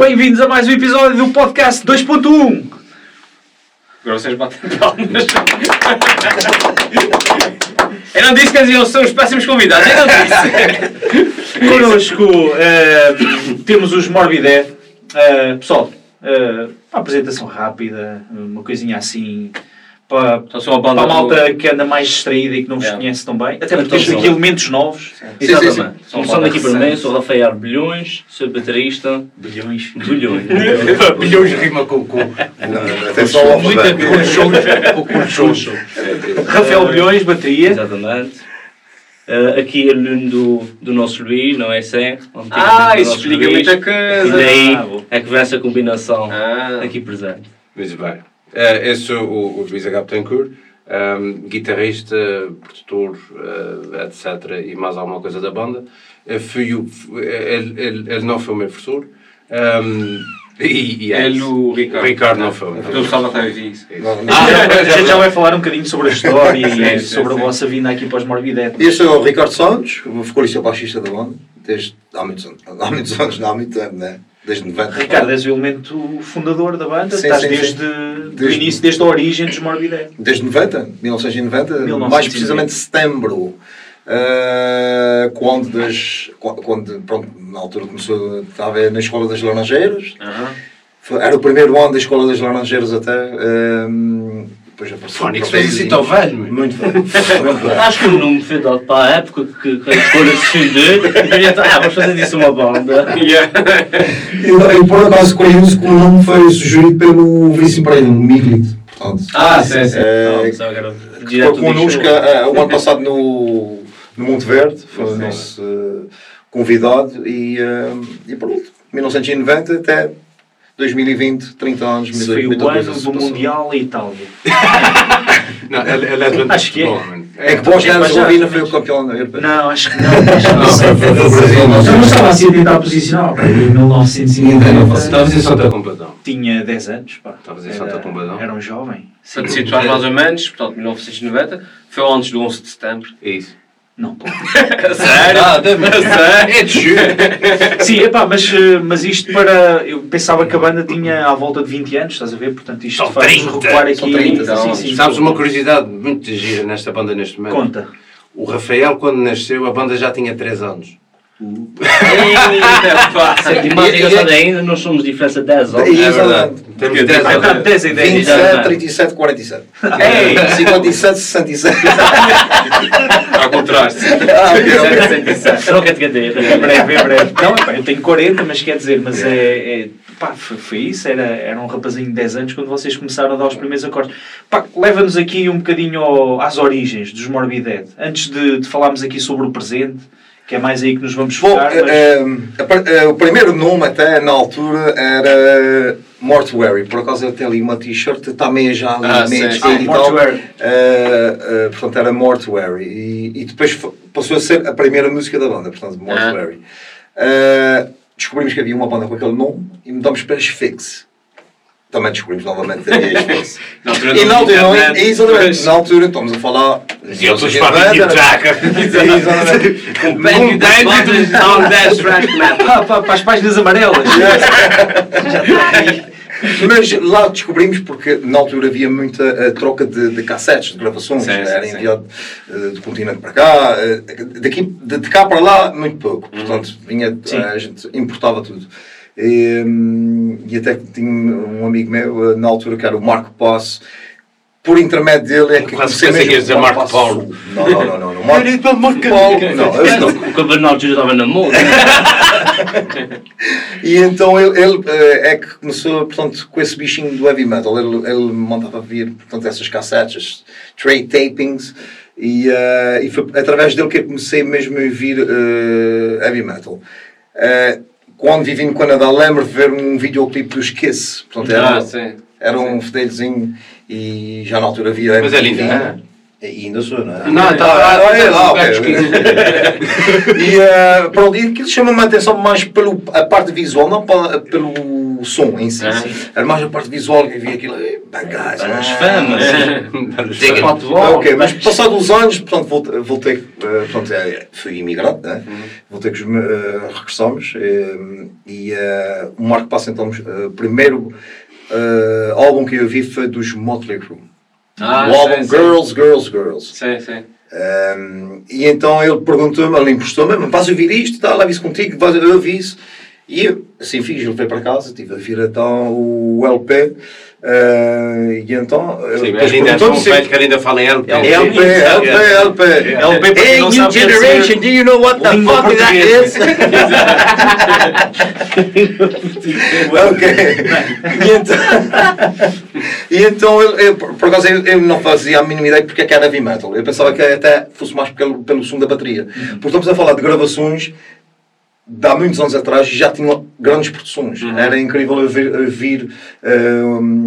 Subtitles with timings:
[0.00, 2.72] Bem-vindos a mais um episódio do podcast 2.1.
[4.00, 5.26] Agora vocês batem palmas.
[8.14, 11.58] Eu não disse que eles são os péssimos convidados, eu não disse.
[11.68, 12.24] Connosco
[12.56, 13.14] eh,
[13.66, 14.70] temos os Morbidé.
[15.14, 15.92] Eh, pessoal,
[16.22, 19.52] eh, uma apresentação rápida, uma coisinha assim
[20.10, 22.96] para, Só para banda a malta que anda mais distraída e que não vos É.
[22.96, 23.56] conhece tão bem.
[23.62, 25.12] Até porque temos aqui elementos novos.
[25.40, 26.04] Exatamente.
[26.08, 29.22] São Começando aqui para mim, sou Rafael Bilhões, sou baterista.
[29.36, 29.92] Bilhões.
[29.94, 30.42] Bilhões.
[31.18, 32.18] Bilhões rima com com.
[33.10, 35.04] Atenção ao Muita alfabeto.
[35.06, 35.72] Conchoncho.
[36.46, 37.70] Rafael Bilhões, bateria.
[37.70, 38.40] Exatamente.
[39.28, 42.18] Eh, aqui é aluno do, do nosso Luís, não é Sem?
[42.50, 44.36] Ah, isso explica muita E coisa.
[44.36, 46.80] daí Ah, é que vem essa combinação Ah.
[46.82, 47.48] aqui presente.
[47.76, 48.14] Muito bem.
[48.52, 50.00] Eh, eu sou o, o Luís H.
[50.02, 50.50] Betancourt,
[50.88, 52.16] ehm, guitarrista,
[52.60, 53.18] produtor,
[53.94, 54.66] eh, etc.
[54.66, 55.84] e mais alguma coisa da banda.
[56.26, 56.86] Eh, fui o,
[57.18, 59.06] ele, ele, ele não foi o meu professor.
[59.50, 60.18] ehm,
[60.58, 62.04] e, e é Ele, o Ricardo.
[62.04, 62.82] O Ricardo não foi.
[62.82, 63.86] Porque o pessoal não está a ouvir isso.
[63.90, 67.40] a gente já vai falar um bocadinho sobre a história Sim, e sim, sobre sim.
[67.40, 68.74] a vossa vinda aqui para os Morbidé.
[68.78, 72.90] Eu sou o Ricardo Santos, o vocalista baixista da banda, desde há muitos anos, há
[72.90, 74.20] muitos anos, não há muito tempo, né?
[74.44, 74.90] Desde 90.
[74.98, 78.30] Ricardo, és o elemento fundador da banda, Sim, estás sim, desde, sim.
[78.34, 80.08] Desde- início, desde a origem dos Morbidé.
[80.18, 82.08] Desde 90, 1990, 1990.
[82.08, 83.54] mais precisamente setembro,
[84.06, 90.14] eh, quando, das, qu- quando, pronto, na altura começou, estava na Escola das Laranjeiras,
[91.02, 94.46] Foi- era o primeiro ano da Escola das Laranjeiras até, ehm,
[94.80, 95.18] depois apareceu...
[95.20, 96.52] Fónix fez isso tão velho, meu.
[96.52, 96.92] Muito velho.
[97.44, 97.80] Muito velho.
[97.80, 101.38] Acho que o nome foi dado para a época que, que a escolha se estendeu.
[101.40, 103.06] E então, ah, vamos fazer disso uma banda.
[103.20, 108.78] E, e por acaso curioso que o nome foi sugerido pelo vice-presidente, o Miglit.
[108.98, 109.98] Portanto, Ah, sim, sim.
[109.98, 110.78] eh, pensava que
[111.40, 112.10] era Foi connosco show.
[112.10, 113.78] eh, o ano passado no,
[114.16, 116.06] no Monte Verde, foi o nosso eh,
[116.50, 117.92] convidado e, eh,
[118.28, 120.10] e pronto, 1990 até
[120.80, 122.08] 2020, 30 anos.
[122.08, 123.12] Isso foi o ano do.
[123.12, 124.26] Mundial e Itália.
[125.70, 127.20] Não, é doente Acho que é.
[127.36, 129.40] É que Bosnia já- Herzegovina foi o campeão da Europa.
[129.40, 130.10] Não, acho que não.
[130.10, 132.02] Acho que não.
[132.02, 133.34] estava assim a tentar posicionar.
[133.48, 136.14] Em 1990 Estavas em Santa Combadão.
[136.24, 137.20] tinha 10 anos.
[137.22, 137.34] Pá.
[137.38, 138.38] Estavas em Santa Combadão?
[138.40, 139.08] Era um jovem.
[139.32, 143.08] Para te situar mais ou menos, portanto, 1990, foi antes do 11 de setembro.
[143.22, 143.56] É isso.
[144.00, 144.26] Não, pô.
[144.96, 145.42] Sério?
[145.44, 146.96] Ah, deve É de julho.
[147.80, 149.84] Sim, epá, mas, eh, mas isto para.
[149.86, 152.54] Eu pensava que a banda tinha à volta de 20 anos, estás a ver?
[152.54, 153.94] Portanto, isto São faz 30, recuar aqui.
[153.96, 154.88] são 30, sim, sim.
[154.88, 154.96] sim.
[154.96, 157.54] Sabes uma curiosidade muito gira nesta banda neste momento?
[157.54, 157.88] Conta.
[158.34, 160.96] O Rafael, quando nasceu, a banda já tinha 3 anos.
[161.40, 162.52] Eita.
[163.62, 165.88] E engraçado ainda, nós somos diferença de 10 anos.
[165.88, 166.52] E- É verdade.
[166.78, 167.62] Temos 10 Ah, tá, anos.
[167.64, 168.12] 10 em 10.
[168.12, 169.62] 27, 37, 47.
[170.00, 170.38] Ei!
[170.56, 171.76] 57, 67.
[171.86, 173.50] Ao.
[174.30, 174.54] Ah.
[175.66, 176.40] Era o que é de cadeira.
[176.54, 177.32] Em breve, em breve.
[177.42, 179.80] Não, eu tenho 40, mas quer dizer, mas é.
[179.82, 183.36] é pá, foi, isso, era, era um rapazinho de 10 anos quando vocês começaram a
[183.36, 184.14] dar os primeiros acordes.
[184.50, 187.84] Pá, leva-nos aqui um bocadinho ao- às origens dos Morbided.
[187.98, 189.96] Antes de, de falarmos aqui sobre o presente,
[190.50, 191.88] que é mais aí que nos vamos Bom, focar, mas...
[191.88, 196.86] eh, eh, a par- eh, o primeiro nome até na altura era Mortuary.
[196.86, 199.58] Por acaso eu tenho ali uma t-shirt, meio já ali, Ah, meio sim.
[199.58, 200.10] e tal.
[200.10, 200.42] Mortuary.
[200.58, 202.84] Eh, eh, portanto era Mortuary.
[202.84, 203.78] E, e depois
[204.12, 206.60] passou a ser a primeira música da banda, portanto Mortuary.
[207.16, 207.86] Eh,
[208.16, 211.06] descobrimos que havia uma banda com aquele nome e mudamos para Sphinx.
[211.90, 213.58] Também descobrimos novamente Sphinx.
[213.84, 215.64] Na altura E na altura, não- internet, exatamente, pois.
[215.64, 216.82] na altura estamos a falar.
[217.20, 218.50] E eu estou espalhando de traca.
[218.80, 220.22] Exatamente.
[220.22, 222.84] Bem, das bandas são 10 thrash metal.
[222.84, 224.06] Para as páginas amarelas.
[225.32, 226.10] Já está aí.
[226.66, 231.24] Mas lá descobrimos porque na altura havia muita eh, troca de, de cassetes, de gravações,
[231.24, 232.06] Sim, sim, era enviado
[232.48, 234.00] eh, do continente para cá, eh,
[234.40, 237.36] daqui, de, de cá para lá muito pouco, portanto vinha, Sim.
[237.42, 238.66] a gente importava tudo.
[239.20, 243.00] E, hum, e até que tinha um amigo meu eh, na altura que era o
[243.00, 243.80] Marco Passo,
[244.62, 247.36] por intermédio dele é que comecei mesmo dizer Marco Passo Paulo.
[247.54, 248.22] Não, não, não, não, não.
[248.24, 250.08] Marco Paulo, não, esse não.
[250.08, 251.56] O já estava na moda.
[253.82, 257.78] E então ele, ele, eh, é que começou, portanto, com esse bichinho do heavy metal.
[257.78, 260.44] Ele, ele mandava vir, portanto, essas cassetes,
[260.76, 261.74] trade tapings,
[262.16, 266.80] e, eh, e foi através dele que eu comecei mesmo a ouvir eh, heavy metal.
[267.34, 267.80] Eh,
[268.20, 271.24] quando vivi no Canadá, lembro de ver um videoclipe dos Kiss.
[271.32, 272.16] Portanto, era, Ah, sim.
[272.38, 273.54] era um fedelhozinho
[273.88, 275.20] e já na altura havia.
[275.22, 276.02] Mas é MTV.
[276.42, 276.52] Não é?
[276.52, 277.30] E ainda sou, não é?
[277.30, 278.70] Não, tá- Ah, olha lá, tá-.
[280.40, 280.56] E
[281.06, 285.22] uh, pronto, e aquilo chama-me a atenção mais pela a parte visual, não pela, pelo
[285.24, 285.84] som em si.
[286.34, 287.76] Era mais a parte visual que havia aquilo.
[287.78, 288.66] "Ei, Bagagem.
[288.72, 290.38] As ah, famas.
[290.38, 290.54] Diga.
[290.54, 291.14] Spot Ah, wall.
[291.16, 295.42] ok, mas passados os anos, portanto, voltei, voltei eh, portanto, eh, fui imigrante, né?
[295.88, 297.96] voltei com os meus, eh, regressamos eh,
[298.46, 301.12] e eh, o Marco passa então, o primeiro
[302.34, 304.18] álbum que eu vi foi dos Motley Crue.
[304.80, 305.58] Ah, o álbum sei, sei.
[305.58, 306.74] Girls, Girls, Girls.
[306.74, 307.24] Sim, sim.
[307.52, 311.98] Um, e então ele perguntou-me, ele emprestou-me, "Mas vais ouvir isto tal, leva isso contigo,
[311.98, 312.78] vais eu ouvi isso.
[313.28, 316.96] E eu, assim fiz, ele veio para casa, estive a ouvir então o LP.
[317.42, 319.00] Uh, e então.
[319.08, 321.12] ele Sim, mas ainda é tão velho que ainda fala em LP.
[321.12, 322.62] LP, LP, LP.
[322.92, 326.36] LP, Hey, new generation, do you know what the fuck that is?
[329.92, 330.28] ok.
[331.20, 331.56] E então,
[333.10, 336.06] e então ele, eu, por acaso eu, eu não fazia a mínima ideia porque é
[336.06, 336.74] que era heavy metal.
[336.74, 339.26] Eu pensava que até fosse mais pelo, pelo som da bateria.
[339.52, 340.92] Porque estamos a falar de gravações
[341.92, 344.40] de há muitos anos atrás já tinham grandes produções.
[344.56, 346.08] Era incrível ouvir, ouvir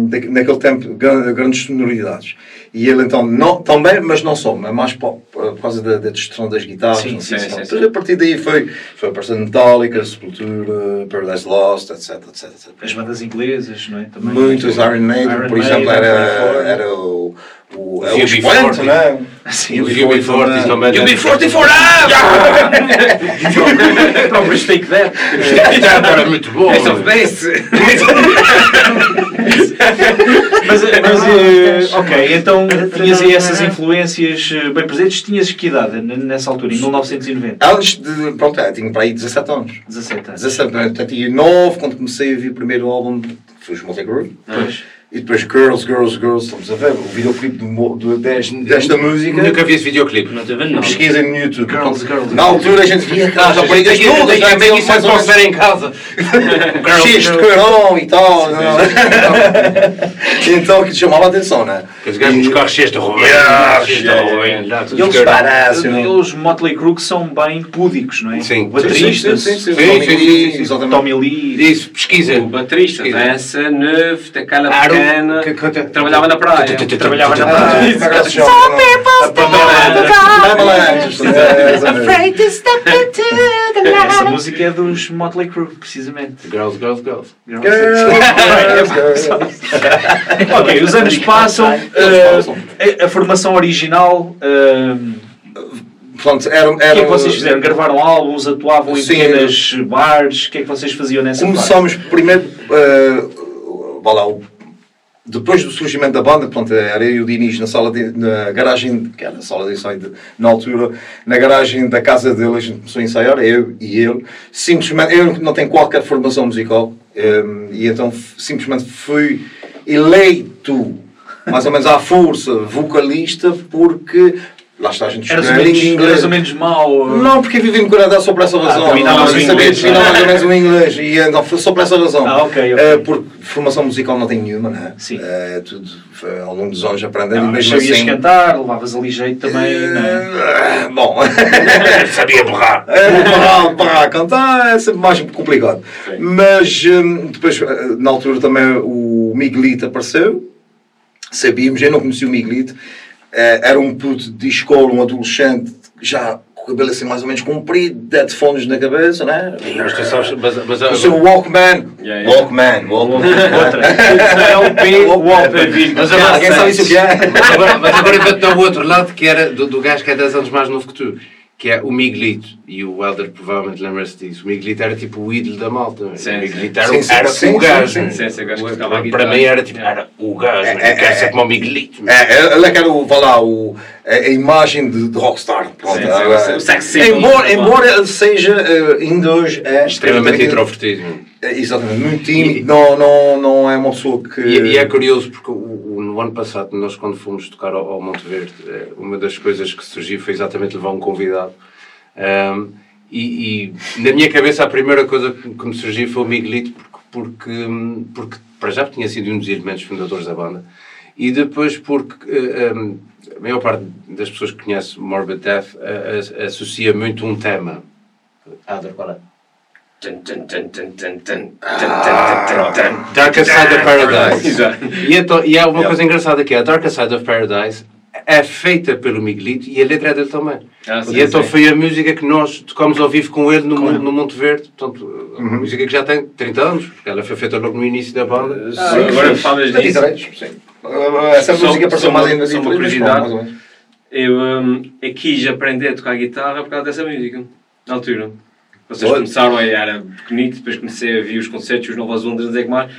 [0.08, 2.34] da- naquele tempo gran- grandes sonoridades.
[2.74, 6.10] E ele então, não, também, mas não só, mas mais por, por causa da, da
[6.10, 6.98] destruição das guitarras.
[6.98, 7.84] Sim, não sei sim, se- sim, Então, sim.
[7.84, 12.16] a partir daí foi, foi aparecendo Metallica, Sepultura, Paradise Lost, etc.
[12.28, 12.72] etc, etc.
[12.82, 14.06] As bandas inglesas, não é?
[14.06, 14.34] Também.
[14.34, 17.36] Muitos Iron Maiden, Iron por exemplo, Maiden, era, era o,
[17.76, 18.24] o, é o UB40.
[18.24, 19.18] expoente, não é?
[19.52, 20.92] Sim, O UB40 também.
[20.94, 21.54] UB44
[24.24, 25.16] o próprio Stake That.
[26.12, 26.72] Era muito bom.
[26.72, 27.52] Ace of Base!
[30.66, 35.22] Mas, mas eh, ok, então tinhas aí essas influências eh, bem presentes.
[35.22, 37.66] Tinhas que idade nessa altura, em 1990?
[37.66, 38.32] Antes de.
[38.32, 39.72] Pronto, é, tinha para aí 17 anos.
[39.88, 40.42] 17 anos.
[40.42, 40.84] 17, né?
[40.84, 44.36] portanto, tinha 9 quando comecei a ouvir o primeiro álbum, que foi os Motley Crue.
[44.46, 44.84] Pois.
[45.14, 49.44] E depois Girls, Girls, Girls, estamos a ver o videoclipe do, do, desta música.
[49.44, 50.34] Nunca vi esse videoclipe.
[50.34, 50.80] Não teve nada.
[50.80, 51.70] Pesquisem no YouTube.
[51.70, 52.06] Girls, Pronto.
[52.06, 52.34] Girls.
[52.34, 55.26] Na altura a gente via aquelas raparigas todas, já tem tinham isso mais para menos
[55.28, 55.92] ver em casa.
[57.00, 58.50] cheios de carão e tal.
[58.50, 58.76] não?
[60.54, 61.84] Então aquilo chamava a atenção, não é?
[62.06, 63.14] Os gajos nos carros cheios de tudo
[65.02, 65.24] Eles, escuro.
[65.24, 66.16] Parece, não?
[66.16, 68.40] eles Motley Crue que são bem púdicos, não é?
[68.40, 68.62] Sim.
[68.62, 70.88] O baterista, Sim, sim, sim.
[70.90, 71.70] Tommy Lee.
[71.70, 72.34] Isso, pesquisa.
[72.34, 74.68] O baterista, dança, neuf, daquela
[75.04, 76.76] Ah, pequena, que- que- que trabalhava na praia.
[76.98, 77.94] Trabalhava na Ah, praia.
[77.98, 78.50] como é que se chama?
[80.52, 81.26] Avalanche.
[81.26, 82.42] É, exatamente.
[84.06, 86.48] Essa música é dos Motley Crue, precisamente.
[86.50, 87.34] Girls, girls, girls.
[87.48, 89.30] Girls, girls.
[90.60, 91.72] ok, os anos passam.
[92.78, 94.34] eh, a, formação original.
[94.40, 94.94] eh,
[96.22, 97.60] Portanto, era, o que é que vocês fizeram?
[97.60, 99.08] Gravaram álbuns, atuavam em Sim.
[99.18, 100.46] pequenas bares?
[100.46, 101.52] O que é que vocês faziam nessa fase?
[101.56, 104.40] Começamos primeiro, uh, lá, o-
[105.26, 108.50] depois do surgimento da banda, portanto, era eu e o Diniz na sala de, na
[108.52, 110.90] garagem, que era a sala de ensaio de- na altura,
[111.24, 115.38] na garagem da casa dele, a gente começou a ensaiar, eu e ele, simplesmente, eu
[115.40, 119.40] não tenho qualquer formação musical, um, e então simplesmente fui
[119.86, 120.94] eleito,
[121.46, 124.34] mais ou menos à força, vocalista, porque,
[124.84, 127.08] lá está, a gente Eras, língua menos, eras ou menos mau?
[127.08, 128.86] eh, Não, porque vivi no Canadá só por essa razão.
[128.86, 130.26] não, o eu sabia inglês, dominar não é?
[130.26, 130.96] mais ou menos o inglês.
[130.98, 132.26] E foi só por essa razão.
[132.26, 132.84] Ah, ok, ok.
[132.84, 134.92] Eh, porque formação musical não tem nenhuma, não é?
[134.98, 135.18] Sim.
[135.22, 137.44] Eh, tudo foi ao longo dos anos aprendendo.
[137.44, 138.06] Não, mas sabias assim.
[138.06, 140.88] cantar, levavas ali jeito também, não é?
[140.94, 141.18] Bom.
[142.12, 142.86] Sabia borrar.
[142.86, 145.82] Para, para cantar é sempre mais complicado.
[146.18, 147.60] Mas hum, depois,
[147.98, 150.50] na altura também o Miguelito apareceu.
[151.30, 152.74] Sabíamos, eu não conhecia o Miguelito.
[153.34, 157.26] Eh, Era um puto de escola, um adolescente, já com o cabelo assim mais ou
[157.28, 159.54] menos comprido, headphones na cabeça, né?
[159.76, 161.88] Mas tu sabes, mas, mas, O seu Walkman.
[162.00, 162.30] Yeah, yeah.
[162.30, 162.86] Walkman.
[162.88, 163.32] Walkman.
[163.64, 163.86] Outra.
[163.86, 165.94] LP, Walkman.
[165.94, 167.30] Mas agora, Alguém sabe isso o que é?
[167.30, 170.50] mas agora, mas o outro lado, que era do, do gajo que é 10 anos
[170.50, 171.18] mais novo que tu,
[171.58, 172.48] que é o Miguelito.
[172.66, 174.44] E o Helder provavelmente lembra-se disso.
[174.44, 176.16] O Miguelito era tipo o ídolo da malta.
[176.16, 176.94] Sim, o Miguelito sim.
[176.96, 177.92] era, Sim, era sim, o gajo.
[177.92, 180.00] sim, sim, sim, Para mim era tipo, Yeah.
[180.00, 180.66] era o gajo.
[180.68, 181.14] É, eu é, quero é.
[181.14, 182.02] ser como o Miguelito.
[182.08, 185.72] É, ele é que era o, vá lá, o, a, a imagem de, de rockstar.
[185.76, 186.04] Pronto, Sim,
[186.46, 187.18] sim, o sex symbol.
[187.18, 191.02] embora, embora ele seja, eh, ainda hoje, é Extremamente introvertido.
[191.42, 194.40] É, Exatamente, muito tímido, não, não, não é uma pessoa que.
[194.40, 197.86] E, e é curioso porque o- o- no ano passado, nós quando fomos tocar ao,
[197.92, 201.52] ao Monte Verde, eh, uma das coisas que surgiu foi exatamente levar um convidado.
[202.16, 202.72] Um,
[203.10, 206.98] e, e, na minha cabeça a primeira coisa que, me surgiu foi o Miguelito, porque,
[207.10, 210.64] porque, hum, porque para já tinha sido um dos elementos fundadores da banda,
[211.16, 212.30] e depois porque
[212.74, 212.98] um,
[213.36, 217.82] a maior parte das pessoas que conhece Morbid Death a, a, associa muito um tema.
[218.66, 219.16] Adler, qual é?
[221.62, 224.62] Ah, Darker Side of Paradise.
[225.08, 227.84] e, então, e é uma coisa engraçada que é a Darker Side of Paradise
[228.26, 230.58] é feita pelo Miguelito e a letra é dele também.
[230.86, 231.48] Ah, sim, e então sim.
[231.48, 234.68] foi a música que nós tocamos ao vivo com ele no, Mon- no Monte Verde.
[234.76, 238.14] Portanto, uma música que já tem 30 anos, porque ela foi feita logo no início
[238.14, 238.70] da banda.
[238.78, 240.00] Ah, agora falas disso.
[240.00, 240.56] 93, sim.
[240.84, 243.56] Uh, Essa Só- música apareceu só mais ainda só uma curiosidade.
[244.10, 244.34] Eu
[245.02, 247.42] eu quis aprender a tocar guitarra por causa dessa música,
[247.86, 248.30] na altura.
[248.88, 249.20] Vocês Olha.
[249.20, 252.62] começaram, eu era pequenito, depois comecei a ver os concertos, os Novas Ondas, não sei
[252.62, 252.92] o que mais.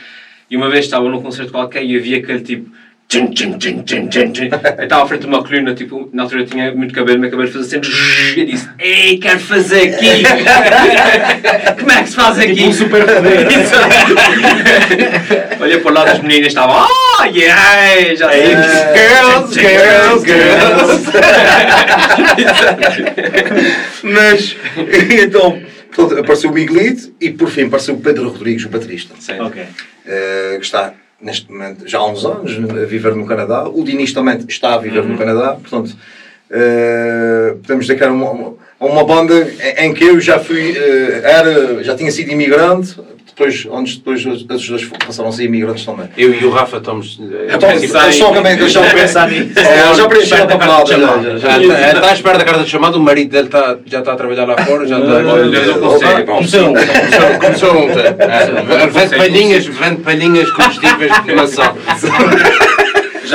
[0.50, 2.70] E uma vez estava num concerto qualquer e havia aquele tipo.
[3.16, 4.50] Tchum, tchum, tchum, tchum, tchum.
[4.78, 7.32] Eu estava à frente de uma coluna, tipo, na altura eu tinha muito cabelo, meu
[7.32, 7.90] cabelo fazia sempre.
[7.90, 10.24] zzz, Eu disse: Ei, quero fazer aqui!
[11.80, 12.56] Como é que se faz aqui?
[12.56, 13.48] Tipo um super poder.
[15.62, 16.76] Olhei para o lado das meninas, estavam.
[16.86, 18.14] Oh, yeah!
[18.16, 18.48] Já sei.
[18.50, 21.06] Girls, girls, girls.
[24.04, 24.58] Mas,
[25.24, 25.62] então,
[25.96, 29.16] portanto, apareceu o Miguelito e por fim apareceu o Pedro Rodrigues, o baterista.
[29.20, 29.40] Sim.
[29.40, 29.64] Ok.
[30.06, 30.92] eh, que está
[31.26, 33.68] neste momento já há uns anos a viver no Canadá.
[33.68, 35.98] O Dinis também está a viver no Canadá, portanto,
[36.52, 39.34] eh, podemos dizer que era uma, uma, uma banda
[39.78, 42.96] em, que eu já fui, eh, era, já tinha sido imigrante,
[43.38, 46.08] depois, onde depois os outros dois passaram a ser imigrantes também.
[46.18, 47.20] Eu e o Rafa estamos.
[47.22, 49.60] eh, Então, pensar eles em- só também deixam pensar nisso.
[49.60, 50.86] É, já preencheram a papelada.
[50.86, 51.60] já, já, já.
[51.60, 54.16] Já está, à espera da carta de chamada, o marido dele está, já está a
[54.16, 55.12] trabalhar lá fora, já está.
[55.12, 56.24] Olha, eu não consigo.
[56.26, 58.06] Começou, começou, começou ontem.
[58.06, 61.74] É, Vende palhinhas, vende palhinhas comestíveis de maçã.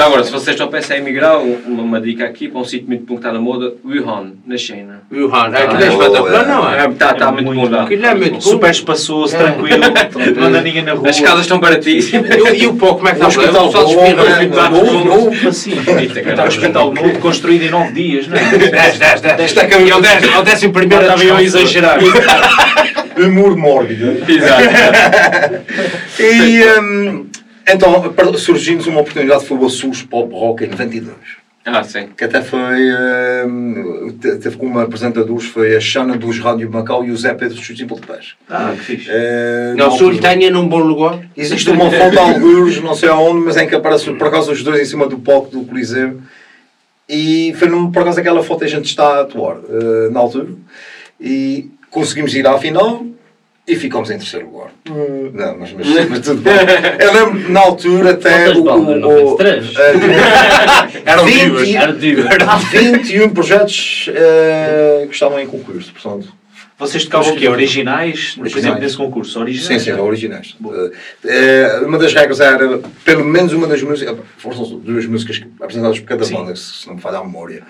[0.00, 2.64] Já agora, se vocês estão a pensar em emigrar, uma, uma dica aqui para um
[2.64, 5.02] sítio muito bom que está na moda, Wuhan, na China.
[5.12, 6.57] Wuhan, é, aquilo é Ah, espetacular, boa.
[6.57, 6.87] não é?
[6.88, 7.83] Está tá muito bom lá.
[7.83, 8.40] Aquilo é muito bom.
[8.40, 9.76] Super espaçoso, tranquilo,
[10.37, 11.11] não anda ninguém na rua.
[11.11, 12.30] As casas estão baratíssimas.
[12.35, 13.40] E o- E o pó, como é que O está?
[13.42, 14.40] hospital O pessoal bom, espirra.
[14.40, 15.73] é, Está Novo, novo, assim.
[15.78, 18.57] Está um hospital novo, construído em 9 dias, não é?
[18.57, 19.40] 10, 10, 10.
[19.42, 21.99] Isto é que eu- E ao 10, ao décimo primeiro Estava eu a exagerar.
[23.21, 24.16] Humor mórbido.
[24.26, 25.61] Exato.
[26.19, 26.62] E
[27.75, 31.17] então surgiu-nos uma oportunidade, foi o Açores Pop Rock em 92.
[31.65, 32.09] Ah, sim.
[32.17, 32.59] Que até foi.
[34.19, 37.67] te- teve como apresentadores foi a Xana dos Rádio Macau e o Zé Pedro dos
[37.67, 38.35] Simple de Pés.
[38.49, 39.09] Ah, que fixe.
[39.11, 41.21] Eh, Não, na se tenha num bom lugar.
[41.37, 44.81] Existe uma foto alguns, não sei aonde, mas em que aparece por acaso os dois
[44.81, 46.19] em cima do palco do Coliseu.
[47.09, 50.49] E foi num, por acaso aquela foto a gente está a atuar eh, na altura.
[51.21, 53.05] E conseguimos ir à final
[53.67, 54.71] e ficamos em terceiro lugar.
[54.85, 56.55] Não, mas, mas, mas tudo bem.
[56.99, 58.52] Eu lembro na altura até.
[58.52, 59.00] Quantas bandas?
[59.00, 59.75] Não fez três?
[61.07, 61.69] Eram 20 divas.
[61.69, 62.29] Era diva.
[62.47, 66.39] Há 21 projetos eh, que estavam em concurso, portanto.
[66.81, 67.47] Vocês tocavam o quê?
[67.49, 68.33] Originais?
[68.35, 68.65] Por Originais.
[68.65, 69.33] exemplo, nesse concurso?
[69.35, 69.83] Sim, Originais?
[69.83, 70.57] sim, originais.
[71.25, 76.07] Eh, uma das regras era, pelo menos uma das músicas, foram duas músicas apresentadas por
[76.07, 76.35] cada Sim.
[76.37, 77.63] banda, se não me falha a memória.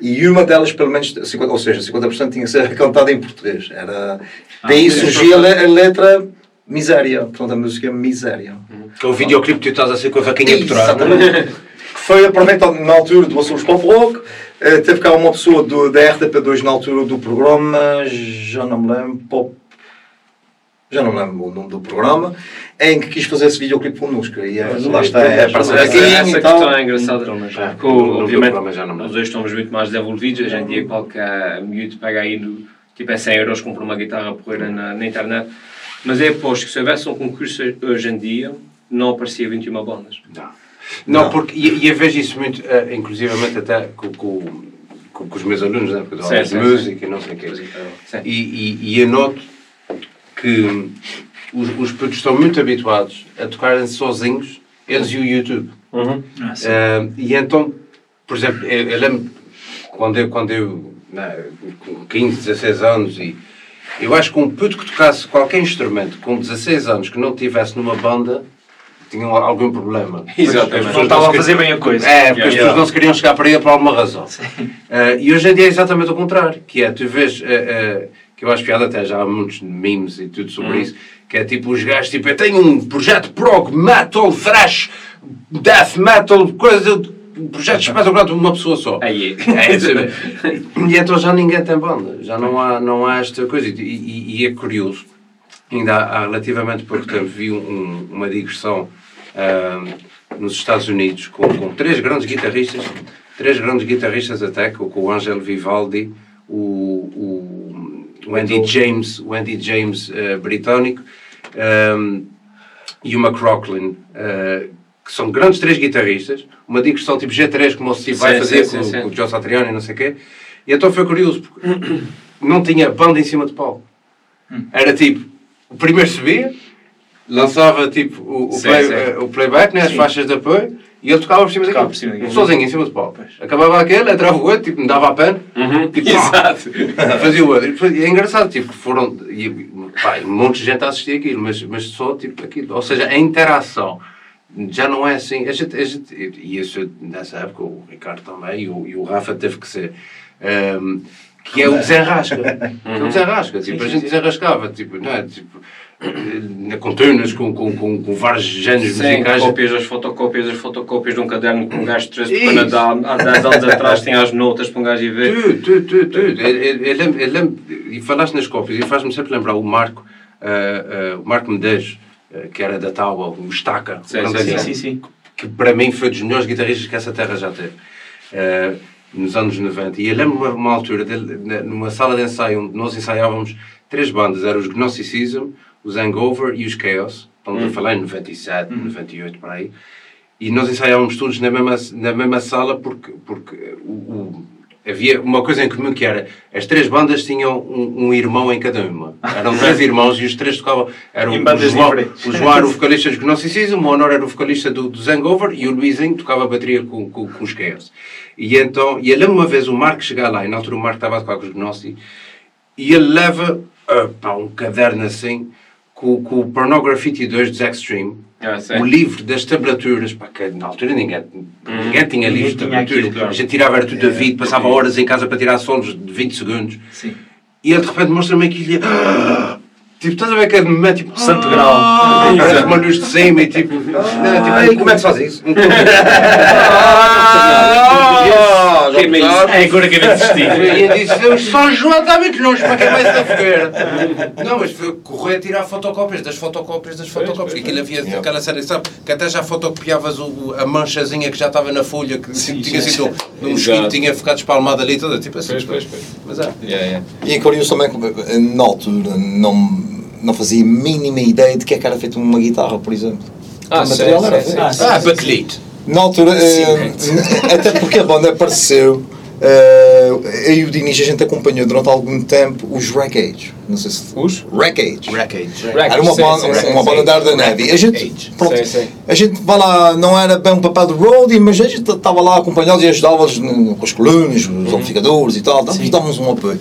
[0.00, 3.68] E uma delas, pelo menos, 50, ou seja, 50% tinha que ser cantada em português.
[3.70, 4.18] Era,
[4.66, 6.26] daí surgia a le- a letra
[6.66, 8.56] Miséria, portanto a música Miséria.
[9.00, 10.88] Com o videoclipe que tu estás a ser com a vaquinha por trás.
[10.88, 11.48] Exatamente.
[11.52, 14.20] Que foi aproveitado na altura do Açores Pop Rock.
[14.60, 18.92] Eh, teve cá uma pessoa do, da RTP2 na altura do programa, já não me
[18.92, 19.54] lembro, Pop.
[20.90, 22.34] Já não me lembro o nome do programa,
[22.78, 24.38] em que quis fazer esse videoclipe connosco.
[24.40, 26.52] E é, lá está, é para Essa, aqui essa e tal.
[26.58, 27.34] questão é engraçada.
[27.34, 29.08] Mas- É, Porque, obviamente, já lembro.
[29.08, 30.40] dois estamos muito mais desenvolvidos.
[30.46, 32.58] Hoje em dia, qualquer miúdo pega aí, no,
[32.94, 35.48] tipo, é 100 euros, compra uma guitarra porreira na, na internet.
[36.04, 38.52] Mas eu aposto que se houvesse um concurso hoje em dia,
[38.88, 40.20] não aparecia 21 bandas.
[40.36, 40.48] Não,
[41.06, 41.30] não, Não.
[41.30, 44.64] porque e, e eu vejo isso muito, eh, inclusivamente até com, com,
[45.12, 46.04] com, com os meus alunos, né?
[46.08, 47.54] porque eu Sim, sim, música e não sei o quê.
[48.06, 48.18] Sim.
[48.24, 49.40] E, e, e eu noto
[50.36, 50.90] que
[51.52, 55.70] os, os putos estão muito habituados a tocarem sozinhos, eles e o YouTube.
[55.92, 56.68] Ah, sim.
[56.68, 57.72] Eh, e então,
[58.26, 59.30] por exemplo, eu, eu lembro
[59.90, 61.44] quando eu, quando eu né,
[61.80, 63.36] com 15, 16 anos, e
[64.00, 67.76] eu acho que um puto que tocasse qualquer instrumento com 16 anos que não tivesse
[67.76, 68.44] numa banda
[69.10, 70.24] tinha algum problema.
[70.36, 70.92] Exatamente.
[70.94, 72.06] Não estava a fazer bem a coisa.
[72.08, 72.56] É, porque Yeah, as yeah.
[72.56, 74.26] pessoas não se queriam chegar para ele por alguma razão.
[74.90, 78.08] Eh, e hoje em dia é exatamente o contrário, que é, tu vês, eh, eh,
[78.36, 80.94] que eu acho piada até, já há muitos memes e tudo sobre isso,
[81.28, 84.90] que é tipo os gajos, tipo, eu tenho um projeto prog, metal, thrash,
[85.50, 87.00] death metal, coisa,
[87.36, 88.98] um projeto espetacular de uma pessoa só.
[89.02, 90.10] Aí É, sabe?
[90.88, 93.68] e então já ninguém tem banda, já não há, não há esta coisa.
[93.68, 95.04] E, e- e é curioso,
[95.70, 98.88] ainda há, há relativamente pouco tempo vi um- um- uma digressão
[99.36, 99.82] ah,
[100.38, 102.84] nos Estados Unidos com, com três grandes guitarristas,
[103.36, 106.12] três grandes guitarristas até, com, com o Angelo Vivaldi,
[106.48, 111.02] o, o, o Andy James, o Andy James ah, britânico
[111.56, 112.20] ah,
[113.02, 114.66] e o McRocklin, ah,
[115.04, 118.64] que são grandes três guitarristas, uma digressão tipo G3, como o Steve vai Sim, fazer
[118.64, 120.16] sim, com, sim, com o Joe Satriani e não sei o quê.
[120.66, 121.68] E então foi curioso, porque
[122.40, 123.82] não tinha banda em cima de palco.
[124.72, 125.28] Era tipo,
[125.76, 126.52] primeiro subia,
[127.28, 128.92] lançava tipo o, o, Sim, play- sim.
[128.92, 131.86] eh, o playback, né, as faixas de apoio, E ele tocava por cima daquilo.
[131.86, 132.32] por cima daquilo.
[132.32, 133.20] Sozinho, em cima do palco.
[133.40, 135.38] Acabava aquele, entrava o outro, tipo, me dava a pena.
[135.54, 135.90] Uhum.
[135.90, 136.70] Tipo, Exato.
[137.20, 137.94] Fazia o outro.
[137.94, 139.14] E é engraçado, tipo, foram.
[139.28, 139.50] E,
[140.02, 142.74] pá, um monte de gente a assistir aquilo, mas, mas só tipo aquilo.
[142.74, 144.00] Ou seja, a interação
[144.70, 145.46] já não é assim.
[145.46, 149.02] A gente, a gente, e isso nessa época, o Ricardo também, e o, e o
[149.02, 149.92] Rafa teve que ser.
[150.40, 151.00] ehm,
[151.44, 152.36] que é o desenrasca.
[152.82, 153.60] Que é o desenrasca.
[153.60, 155.22] Tipo, a gente desenrascava, tipo, não é?
[155.22, 155.60] Tipo,
[156.80, 159.42] com tunas, com, com, com, com vários géneros Sim, musicais.
[159.42, 163.16] cópias das fotocópias, das fotocópias de um caderno que um gajo trouxe do Canadá há
[163.16, 165.34] 10 anos atrás, tem as notas para um gajo ir ver.
[165.34, 166.40] Tudo, tudo, tudo, tudo.
[166.42, 167.58] Eu, lembro, eu lembro-
[167.90, 170.04] e falaste nas cópias, e faz-me sempre lembrar o Marco,
[170.42, 171.98] ah, ah, o Marco Medeiros,
[172.34, 175.02] ah, que era da Taua, o Estaca, Sim, grande sim, Sim, sim, sim.
[175.36, 177.72] que para mim foi dos melhores guitarristas que essa terra já teve,
[179.14, 180.00] nos anos 90.
[180.02, 181.04] E eu lembro uma, uma altura,
[181.44, 183.54] na- numa sala de ensaio, onde nós ensaiávamos
[183.88, 185.50] três bandas, eram os Gnosticism,
[185.82, 189.70] os Hangover e os Chaos, estamos a falar em 97, 98, por aí.
[190.40, 194.46] E nós ensaiávamos todos na mesma, na mesma sala porque, porque o, o-
[194.86, 198.58] havia uma coisa em comum que era as três bandas tinham um, um irmão em
[198.60, 199.16] cada uma.
[199.22, 200.88] Eram três irmãos e os três tocavam.
[201.14, 202.26] Era Em o, bandas João, diferentes.
[202.26, 205.52] o João era o vocalista dos Gnosticism, o Honor era o vocalista do, do Hangover
[205.58, 207.92] e o Luizinho tocava a bateria com, com, com os Chaos.
[208.36, 210.80] E então, e eu lembro uma vez o Marco chegar lá, e na altura o
[210.80, 211.96] Marco estava a tocar com os Gnosti,
[212.76, 215.50] e ele leva ah, pá, um caderno assim
[215.94, 218.74] com, com o Pornography 2 dos Extreme, Ah, sim.
[218.74, 221.24] o livro das tablaturas, pá, que na altura ninguém,
[221.64, 222.98] ninguém tinha livros de tablaturas.
[222.98, 223.28] aquilo, claro.
[223.28, 226.34] A gente tirava era tudo David, passava horas em casa para tirar solos de 20
[226.36, 226.78] segundos.
[226.90, 227.14] Sim.
[227.62, 229.58] E ele de repente mostra-me aquilo e ah,
[230.04, 232.36] Tipo, estás a ver que é de momento, tipo, Santo ah, grau.
[232.36, 233.72] Parece uma luz de cima e tipo.
[233.72, 233.96] não, tipo,
[234.52, 235.42] Ai, como é que se faz isso?
[238.26, 239.60] Ah, é.
[239.60, 240.40] É agora que eu desisti.
[240.40, 243.72] E ele disse, o São João está muito longe para quem vai da fogueira.
[244.44, 247.58] Não, mas foi correr a tirar fotocópias das fotocópias das fotocópias.
[247.58, 248.88] Aquilo havia aquela série, sabe?
[249.04, 250.16] Que até já fotocopiavas
[250.58, 253.10] a manchazinha que já estava na folha, que tipo, tinha sido
[253.42, 255.18] um mosquito, tinha ficado espalmado ali toda.
[255.18, 255.52] Tipo assim.
[255.52, 256.02] Pois, pois, pois.
[256.26, 256.52] Mas é.
[256.62, 257.06] Yeah, yeah.
[257.24, 257.90] E em Corinthians também,
[258.54, 259.93] na altura, não,
[260.24, 263.18] não fazia a mínima ideia de que é que era feito uma guitarra, por exemplo.
[263.70, 264.74] Ah, o material sim, era sim, feito.
[264.74, 264.84] sim.
[264.84, 265.60] Ah, bakelite.
[265.86, 266.92] Na altura, eh,
[267.54, 269.02] até porque a banda apareceu,
[269.40, 270.08] eh,
[270.46, 273.52] eu e o Dinis a gente acompanhou durante algum tempo os Wreckage.
[273.68, 274.02] Não sei se.
[274.16, 274.44] Os?
[274.52, 275.10] Wreckage.
[275.10, 275.50] Wreckage.
[275.74, 277.70] Era uma banda, uma banda da Ardaneve.
[277.70, 278.86] A gente, pronto, Sim, sim.
[279.08, 282.20] a gente vai lá, não era bem um papel de roadie, mas a gente estava
[282.20, 284.68] lá a acompanhá-los e ajudava-los no- com as colunas, os Uhum.
[284.74, 286.58] amplificadores e tal, dávamos um apoio.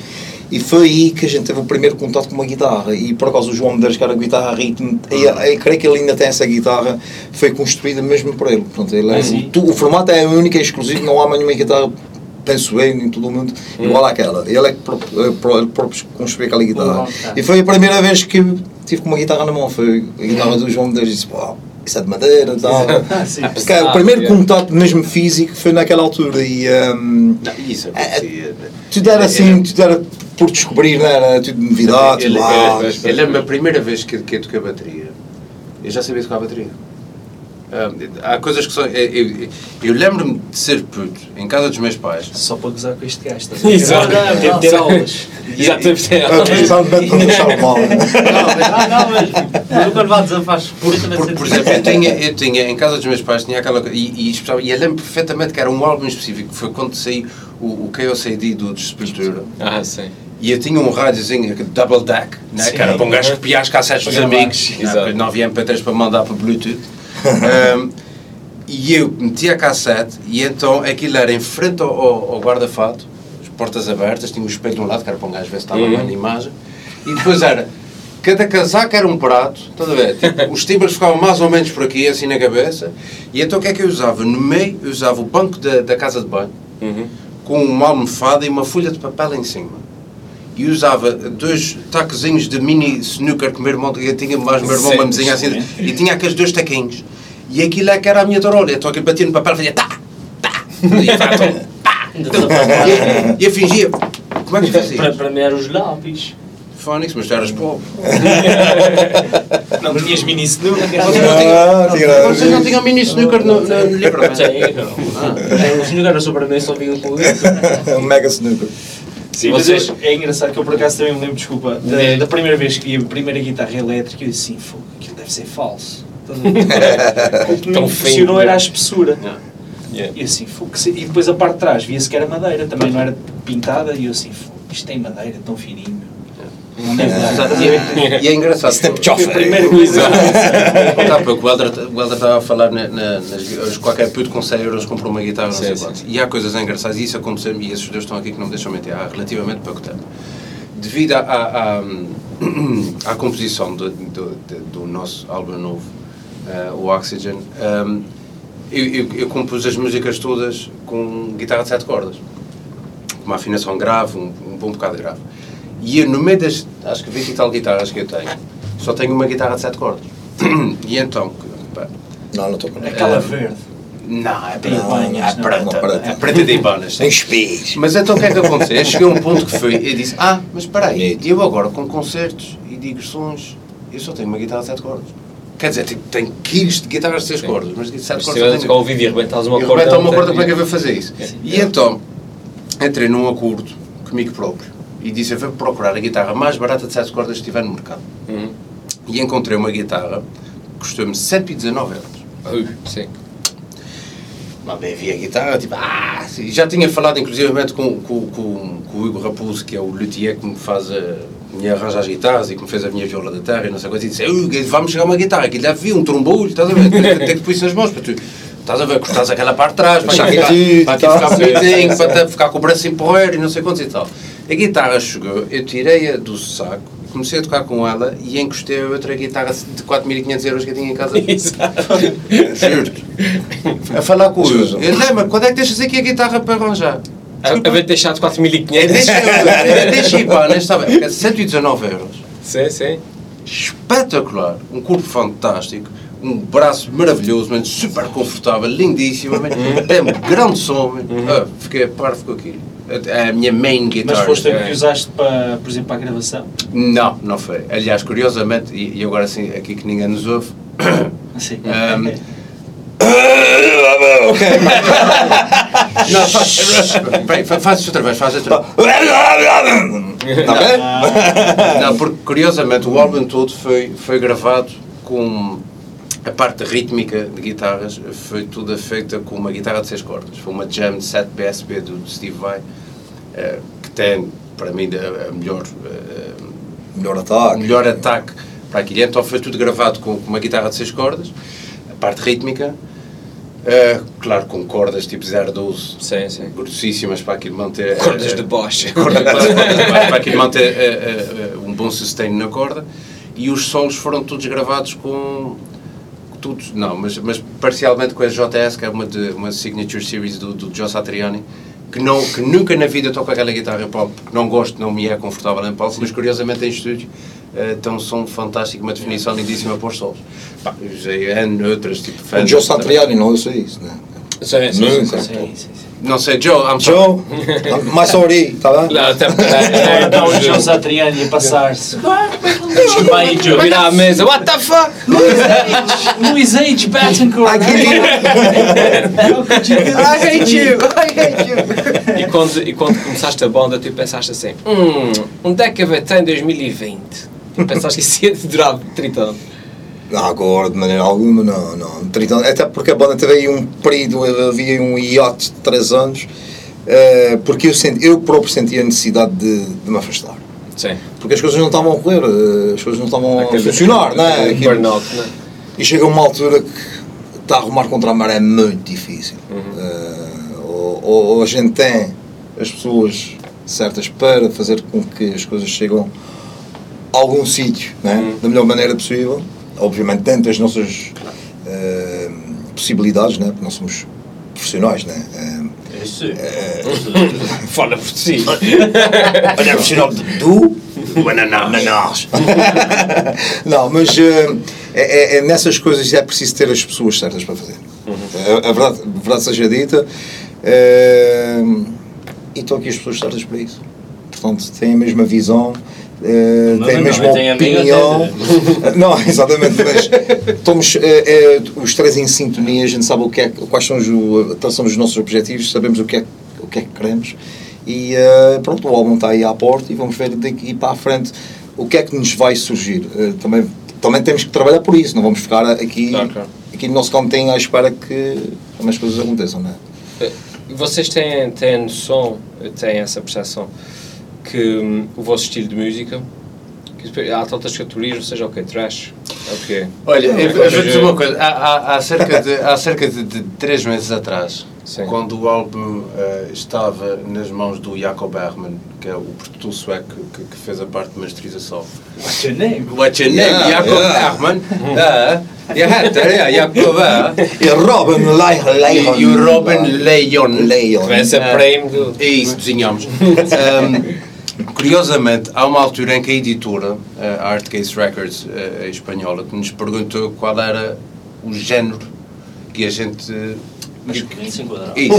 [0.53, 2.93] E foi aí que a gente teve o primeiro contato com uma guitarra.
[2.93, 5.97] E por acaso o João que era guitarra a ritmo, e, eu creio que ele
[5.99, 6.99] ainda tem essa guitarra,
[7.31, 8.61] foi construída mesmo por ele.
[8.61, 11.39] Portanto, ele é, Ah, o, tu- o formato é único, é exclusivo, não há mais
[11.39, 11.91] nenhuma guitarra,
[12.45, 14.43] penso eu, em todo o mundo, igual àquela.
[14.47, 16.93] Ele é que pró- eh, ele próprio construiu aquela guitarra.
[16.93, 17.33] Bom, tá.
[17.35, 18.37] E foi a primeira vez que
[18.85, 21.09] tive com uma guitarra na mão, foi a guitarra do João Medeiros.
[21.09, 22.85] E disse, pô, isso é de madeira e tal.
[23.25, 23.41] sim.
[23.41, 28.55] Porque o primeiro contato mesmo físico foi naquela altura e hum, Não, isso É, acontecia.
[28.91, 30.01] tudo era assim, tudo era
[30.37, 32.25] por descobrir, não era tudo novidade.
[32.25, 32.79] Ele- lá.
[32.83, 35.11] ele- Eu lembro a primeira vez que, que eu toquei a bateria.
[35.83, 36.67] Eu já sabia tocar a bateria.
[37.75, 38.85] Ah, há coisas que são.
[38.85, 39.49] Eu, eu-
[39.81, 42.29] eu lembro-me de ser puto em casa dos meus pais.
[42.31, 43.47] Só para gozar com este gajo.
[43.67, 44.09] Exato.
[44.09, 45.27] Deve ter aulas.
[45.57, 45.77] Já
[47.59, 47.77] mal.
[47.79, 47.97] né?
[48.71, 49.29] Ah, não, mas.
[49.71, 52.97] Mas quando vá desabafar por também Por, por exemplo, eu tinha, eu tinha em casa
[52.97, 56.05] dos meus pais tinha aquela e, e, e eu lembro perfeitamente que era um álbum
[56.05, 57.25] específico que foi quando saiu
[57.59, 60.09] o, o KOCD do de Sepultura Ah, sim.
[60.43, 63.69] E eu tinha um rádiozinho double deck né, que era para um gajo copiar as
[63.69, 64.99] cassetes dos amigos né, Exato.
[64.99, 66.79] porque não havia MP3 para mandar para Bluetooth
[67.77, 67.89] Um,
[68.67, 71.89] e eu metia a cassete e então aquilo era em frente ao,
[72.33, 73.05] ao, guarda-fato
[73.41, 75.57] as portas abertas, tinha um espelho de um lado que era para um gajo ver
[75.59, 75.89] se estava Uhum.
[75.95, 76.51] bem na imagem
[77.05, 77.69] e depois era
[78.21, 80.15] cada casaco era um prato, estás a ver?
[80.19, 82.91] Tipo, os timbres ficavam mais ou menos por aqui, assim na cabeça.
[83.33, 84.23] E então o que é que eu usava?
[84.23, 86.49] No meio, eu usava o banco da, da casa de banho,
[86.81, 87.05] Uhum.
[87.43, 89.71] com uma almofada e uma folha de papel em cima.
[90.55, 94.65] E usava dois taquezinhos de mini snooker que o meu irmão, eu tinha mais o
[94.65, 97.03] meu irmão uma mesinha assim, e tinha aqueles dois taquinhos.
[97.49, 98.71] E aquilo é que era a minha tarola.
[98.71, 99.89] Então aquilo batia no papel e fazia tá,
[100.41, 100.63] tá,
[101.01, 102.09] e pá.
[103.39, 105.11] E eu fingia, como é que eu Para, fazia?
[105.13, 106.35] para mim eram os lápis.
[106.77, 107.81] Fónix, mas tu eras pobre.
[109.81, 110.85] Não tinhas mini snooker.
[110.85, 114.35] Vocês não tinham- Ah, tinha- Vocês não tinham mini snooker no, no, no livramento?
[114.37, 114.43] Sim,
[114.75, 115.81] não.
[115.81, 117.43] O senhor era sobre mim, só vinha com isso.
[117.97, 118.67] Um mega snooker.
[119.33, 122.27] Sim, mas eu- é engraçado que eu por acaso também me lembro, desculpa, da, da
[122.27, 125.45] primeira vez que vi a primeira guitarra elétrica, eu disse assim, fogo, aquilo deve ser
[125.45, 126.05] falso.
[127.51, 128.53] O que me impressionou era né?
[128.53, 129.17] a espessura.
[129.93, 130.13] Yeah.
[130.15, 132.99] E assim, fogo, e depois a parte de trás via-se que era madeira, também não
[132.99, 133.15] era
[133.45, 136.01] pintada, e eu assim, fogo, isto tem madeira, tão fininho.
[136.83, 138.73] E é, e é engraçado.
[138.73, 139.27] Snapchat.
[139.29, 140.11] Primeiro exato.
[141.07, 144.61] Tá, porque o Helder Helder estava a falar na, na, nas, qualquer puto com 100
[144.61, 145.75] euros comprou uma guitarra, não sei.
[146.07, 148.51] E há coisas engraçadas, e isso aconteceu e esses dois estão aqui que não me
[148.51, 150.03] deixam mentir, há relativamente pouco tempo.
[150.75, 151.83] Devido à, à, à,
[153.11, 154.35] à composição do, do,
[154.71, 155.83] do nosso álbum novo,
[156.47, 158.01] eh, o Oxygen, ehm,
[158.69, 162.17] eu, eu, eu compus as músicas todas com guitarra de sete cordas.
[163.25, 165.19] Uma afinação grave, um, um bom bocado grave.
[165.83, 168.29] E eu, no meio das, acho que 20 e tal guitarras que eu tenho,
[168.79, 170.05] só tenho uma guitarra de sete cordas.
[170.87, 171.31] e então,
[171.73, 171.87] pá,
[172.35, 173.19] Não, não estou com Aquela nada.
[173.21, 173.55] verde.
[174.07, 175.43] não, é Tem preta, banhas, é não?
[175.43, 176.09] preta, Uma preta.
[176.09, 176.97] é preta de Ibanas.
[176.97, 177.75] Tem espelhos.
[177.75, 178.75] Mas então o que é que aconteceu?
[178.77, 181.69] Eu cheguei a um ponto que foi, eu disse, ah, mas espera aí, eu agora
[181.69, 183.57] com concertos e digressões,
[183.91, 185.05] eu só tenho uma guitarra de sete cordas.
[185.59, 187.47] Quer dizer, tipo, tenho quilos de guitarras de seis Sim.
[187.47, 188.71] cordas, mas de sete Se cordas só tiveres tenho...
[188.71, 189.73] ao ouvido e arrebentares uma corda...
[189.75, 191.13] arrebentar uma corda, tem- como é que eu vou fazer isso?
[191.43, 192.01] E então,
[192.81, 193.71] entrei num acordo
[194.09, 194.72] comigo próprio
[195.03, 198.01] e disse, vou procurar a guitarra mais barata de sete cordas que estiver no mercado.
[198.27, 198.49] Uhum.
[199.07, 200.23] E encontrei uma guitarra
[200.73, 202.09] que custou-me 119 euros.
[202.51, 203.07] Ui, Sim.
[204.65, 208.97] Lá bem vi a guitarra, tipo, ah, já tinha falado inclusivamente com, com, com, com
[208.97, 211.17] o Igor Raposo, que é o luthier que me faz a,
[211.53, 213.77] me arranja as guitarras e que me fez a minha viola da terra e não
[213.77, 216.69] sei coisa, e disse, "Ui, vamos chegar uma guitarra, que deve vir um trombolo, estás
[216.69, 216.89] a ver,
[217.25, 219.75] tem que pôr isso nas mãos para tu, estás a ver, cortas aquela parte de
[219.75, 223.37] trás, para, aqui, para aqui ficar bonitinho, para ficar com o braço em porreiro e
[223.39, 224.07] não sei quantos e tal.
[224.49, 228.87] A guitarra chegou, eu tirei-a do saco, comecei a tocar com ela e encostei a
[228.87, 231.15] outra guitarra de 4.500 euros que eu tinha em casa.
[231.21, 233.05] Juro-te.
[233.97, 234.83] A falar com o.
[234.83, 236.99] Eu lembro, quando é que deixas aqui a guitarra para arranjar?
[237.41, 238.67] A a ver deixado 4.500.
[238.87, 239.11] Deixa,
[239.91, 241.01] deixa ir para, nesta vez.
[241.01, 242.23] É 119 euros.
[242.41, 242.99] Sim, sim.
[243.45, 244.57] Espetacular.
[244.71, 245.89] Um corpo fantástico.
[246.21, 249.35] Um braço maravilhoso, mano, super confortável, lindíssimo.
[249.87, 250.93] Tem um grande som.
[250.93, 251.07] mano.
[251.29, 252.72] Ah, fiquei parvo com aquilo.
[252.89, 254.17] É a minha main guitar.
[254.17, 254.63] Mas foste a é.
[254.63, 256.45] que usaste para, por exemplo, para a gravação?
[256.71, 257.65] Não, não foi.
[257.69, 260.51] Aliás, curiosamente, e, e agora sim, aqui que ninguém nos ouve,
[261.35, 261.59] Assim.
[261.65, 262.13] Ahm,
[264.29, 264.47] Ok.
[266.11, 266.93] não, faz,
[267.27, 268.69] peraí, faz isso outra vez, faz outra vez.
[270.25, 271.81] Está bem?
[271.81, 274.71] Não, porque curiosamente o álbum todo foi, foi gravado
[275.03, 275.59] com
[276.25, 280.37] a parte rítmica de guitarras, foi toda feita com uma guitarra de seis cordas.
[280.37, 282.61] Foi uma Jam 7 PSP do Steve Vai,
[283.35, 286.31] eh, que tem, para mim, a, a melhor, eh,
[286.95, 287.59] Melhor o ataque.
[287.59, 288.31] melhor ataque
[288.71, 289.01] para aquilo.
[289.01, 291.31] Então foi tudo gravado com, com uma guitarra de seis cordas,
[291.91, 292.73] a parte rítmica,
[293.65, 296.49] eh, claro, com cordas tipo 012, Sim, sim.
[296.55, 297.93] grossíssimas para aquilo manter...
[297.93, 298.93] eh, Cordas eh, de Bosch.
[298.93, 302.29] corda de baixo, corda de baixo, para aquilo manter eh, eh, eh, um bom sustain
[302.29, 302.85] na corda
[303.35, 305.55] e os solos foram todos gravados com
[306.43, 310.37] todos, não, mas, mas parcialmente com a JS que é uma, de, uma signature series
[310.37, 311.41] do, do Joe Satriani
[311.89, 315.15] que, não, que nunca na vida toco aquela guitarra pop, não gosto, não me é
[315.15, 317.07] confortável em palco, mas curiosamente em estúdio
[317.55, 320.17] eh, tem um som fantástico, uma definição lindíssima para os solos.
[320.63, 320.75] Pá,
[321.69, 323.91] outras, tipo O Joe Satriani, não, eu sei isso, né?
[324.41, 325.21] Sim, sim, Nunca.
[325.21, 325.33] sim.
[325.33, 325.92] Sim, sim, sim.
[326.03, 327.21] Não sei, Joe, I'm sorry.
[327.63, 328.93] Joe, mais sorry, está bem?
[328.93, 331.97] Não, até É, Então o João Satriani a passar-se.
[332.75, 333.61] Desculpa aí, Joe.
[333.61, 334.91] Virar à mesa, what the fuck?
[336.19, 336.87] Luís H.
[336.87, 337.61] Betancourt.
[339.23, 341.57] I hate you, I hate you.
[342.19, 345.11] E quando, e quando começaste a banda, tu pensaste assim: hum,
[345.43, 346.99] onde é que vai ter em 2020?
[347.55, 349.52] Tu pensaste que isso ia durar 30 anos.
[350.13, 352.05] Agora, de maneira alguma, não, não.
[352.11, 352.47] 30 anos.
[352.47, 356.27] Até porque a banda teve aí um período, havia um hiato de 3 anos,
[356.85, 360.35] eh, porque eu, senti, eu próprio sentia a necessidade de, de me afastar.
[360.75, 360.95] Sim.
[361.19, 364.23] Porque as coisas não estavam a correr, eh, as coisas não estavam a funcionar, não
[364.25, 364.53] é?
[364.53, 365.27] burnout, não é?
[365.77, 366.69] E chega uma altura que
[367.41, 369.35] está a arrumar contra a maré é muito difícil.
[369.51, 372.13] Eh, ou, ou- ou a gente tem
[372.59, 373.31] as pessoas
[373.65, 376.09] certas para fazer com que as coisas chegam
[377.11, 378.35] a algum sítio, né?
[378.41, 379.41] da melhor maneira possível.
[379.83, 381.11] Obviamente dentro das nossas
[381.67, 382.29] eh,
[382.75, 383.47] possibilidades, né?
[383.47, 384.07] porque nós somos
[384.53, 385.03] profissionais.
[385.03, 385.25] Né?
[385.35, 386.25] Eh, Isso.
[387.67, 388.43] Fala por si.
[388.47, 392.27] Olha, profissional do do ananás.
[393.65, 394.55] Não, mas eh,
[394.93, 397.75] é, é- nessas coisas é preciso ter as pessoas certas para fazer.
[398.63, 400.05] A, a verdade, a verdade seja dita.
[400.63, 401.61] eh,
[402.55, 403.81] e estão aqui as pessoas certas para isso.
[404.31, 405.73] Portanto, têm a mesma visão,
[406.79, 408.29] Não, têm a mesma não, tem opinião.
[408.95, 410.09] não, exatamente, mas
[410.57, 413.97] estamos eh, eh, os três em sintonia, a gente sabe o que é, quais são
[413.97, 416.25] os, os nossos objetivos, sabemos o que é,
[416.61, 417.35] o que, é que queremos.
[417.85, 420.95] E eh, pronto, o álbum está aí à porta e vamos ver daqui para a
[420.95, 421.31] frente
[421.75, 423.05] o que é que nos vai surgir.
[423.17, 426.49] Eh, também, também temos que trabalhar por isso, não vamos ficar aqui, Claro, claro.
[426.73, 428.37] aqui no nosso cantinho à espera que
[428.87, 430.31] as coisas aconteçam, não é?
[430.69, 432.37] Vocês têm, têm noção,
[432.79, 433.67] têm essa percepção
[434.43, 436.21] que hum, o vosso estilo de música
[436.97, 439.13] Que Há tantas categorias, ou seja, ok, trash.
[439.49, 439.87] É o quê?
[440.05, 441.37] Olha, eu, eu vou dizer uma coisa.
[441.37, 445.05] Há, há, há cerca, de, há cerca de, de três meses atrás, Sim.
[445.05, 450.15] quando o álbum eh, estava nas mãos do Jacob Bergman, que é o produtor sueco
[450.33, 451.83] que, que fez a parte de masterização.
[452.17, 452.87] What's your name?
[452.89, 453.51] What's your name?
[453.51, 454.29] Yeah, Jacob yeah.
[454.29, 454.61] Bergman?
[455.65, 457.33] Ah, jag heter ja, Jacob ah.
[457.37, 459.15] E Robin Leihon.
[459.17, 460.67] E o Robin Leon.
[460.67, 461.09] Leihon.
[461.11, 462.15] Essa Ah, prêmio do.
[462.19, 463.05] É isso, desenhamos.
[463.05, 464.03] Ahm,
[464.75, 466.97] curiosamente, há uma altura em que a editora,
[467.39, 470.97] a Artcase Records eh, espanhola, que nos perguntou qual era
[471.43, 471.99] o género
[472.73, 473.33] que a gente.
[474.05, 474.93] Mas que se enquadrava.
[474.99, 475.15] Isso.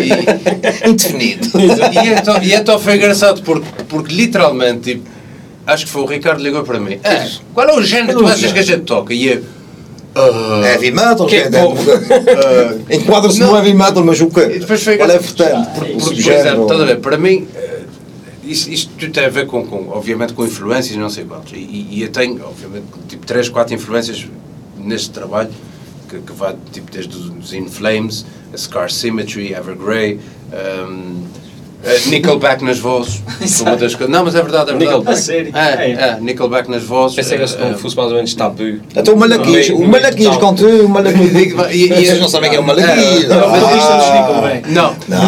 [0.00, 1.48] E, Indefinido.
[1.60, 5.08] e, então, e então foi engraçado porque, porque literalmente, tipo,
[5.66, 6.98] acho que foi o Ricardo que ligou para mim.
[7.04, 9.12] "Ah, qual é o género que tu achas que a gente toca?
[9.12, 9.42] E eu.
[10.14, 13.50] "Ah, Heavy metal, Que- que é- ah, Enquadra-se Não.
[13.52, 14.52] no heavy metal, mas o quê?
[14.54, 15.36] E depois foi Qual é a engraçado.
[15.36, 15.70] vertente?
[15.70, 17.46] Por- Porque, por por exemplo, estás a ver, para mim,
[18.44, 21.52] isto, tudo tem a ver com, com, obviamente, com influências não sei quantos.
[21.52, 21.56] E,
[21.90, 24.26] e- eu tenho, obviamente, tipo, 3, 4 influências
[24.76, 25.50] neste trabalho,
[26.08, 30.18] que, que vai, tipo, desde os In Flames, a Scar Symmetry, Evergrey,
[30.88, 31.24] um,
[32.06, 33.20] Nickelback nas vozes,
[33.60, 34.08] uma das coisas.
[34.08, 34.84] Não, mas é verdade, é verdade.
[34.84, 35.18] Nickelback?
[35.18, 35.52] A sério?
[35.56, 35.90] É, É.
[35.90, 37.16] é, Nickelback nas vozes.
[37.16, 38.80] Pensei que eh, esse como eh, fosse mais ou menos tabu.
[38.94, 41.32] Então o Malaquias, No o meio conta o Malaquias.
[41.72, 43.24] E- e- Vocês não sabem quem é o Malaquias.
[43.24, 44.62] É, Não, é Ah.
[44.68, 45.26] Não, Não.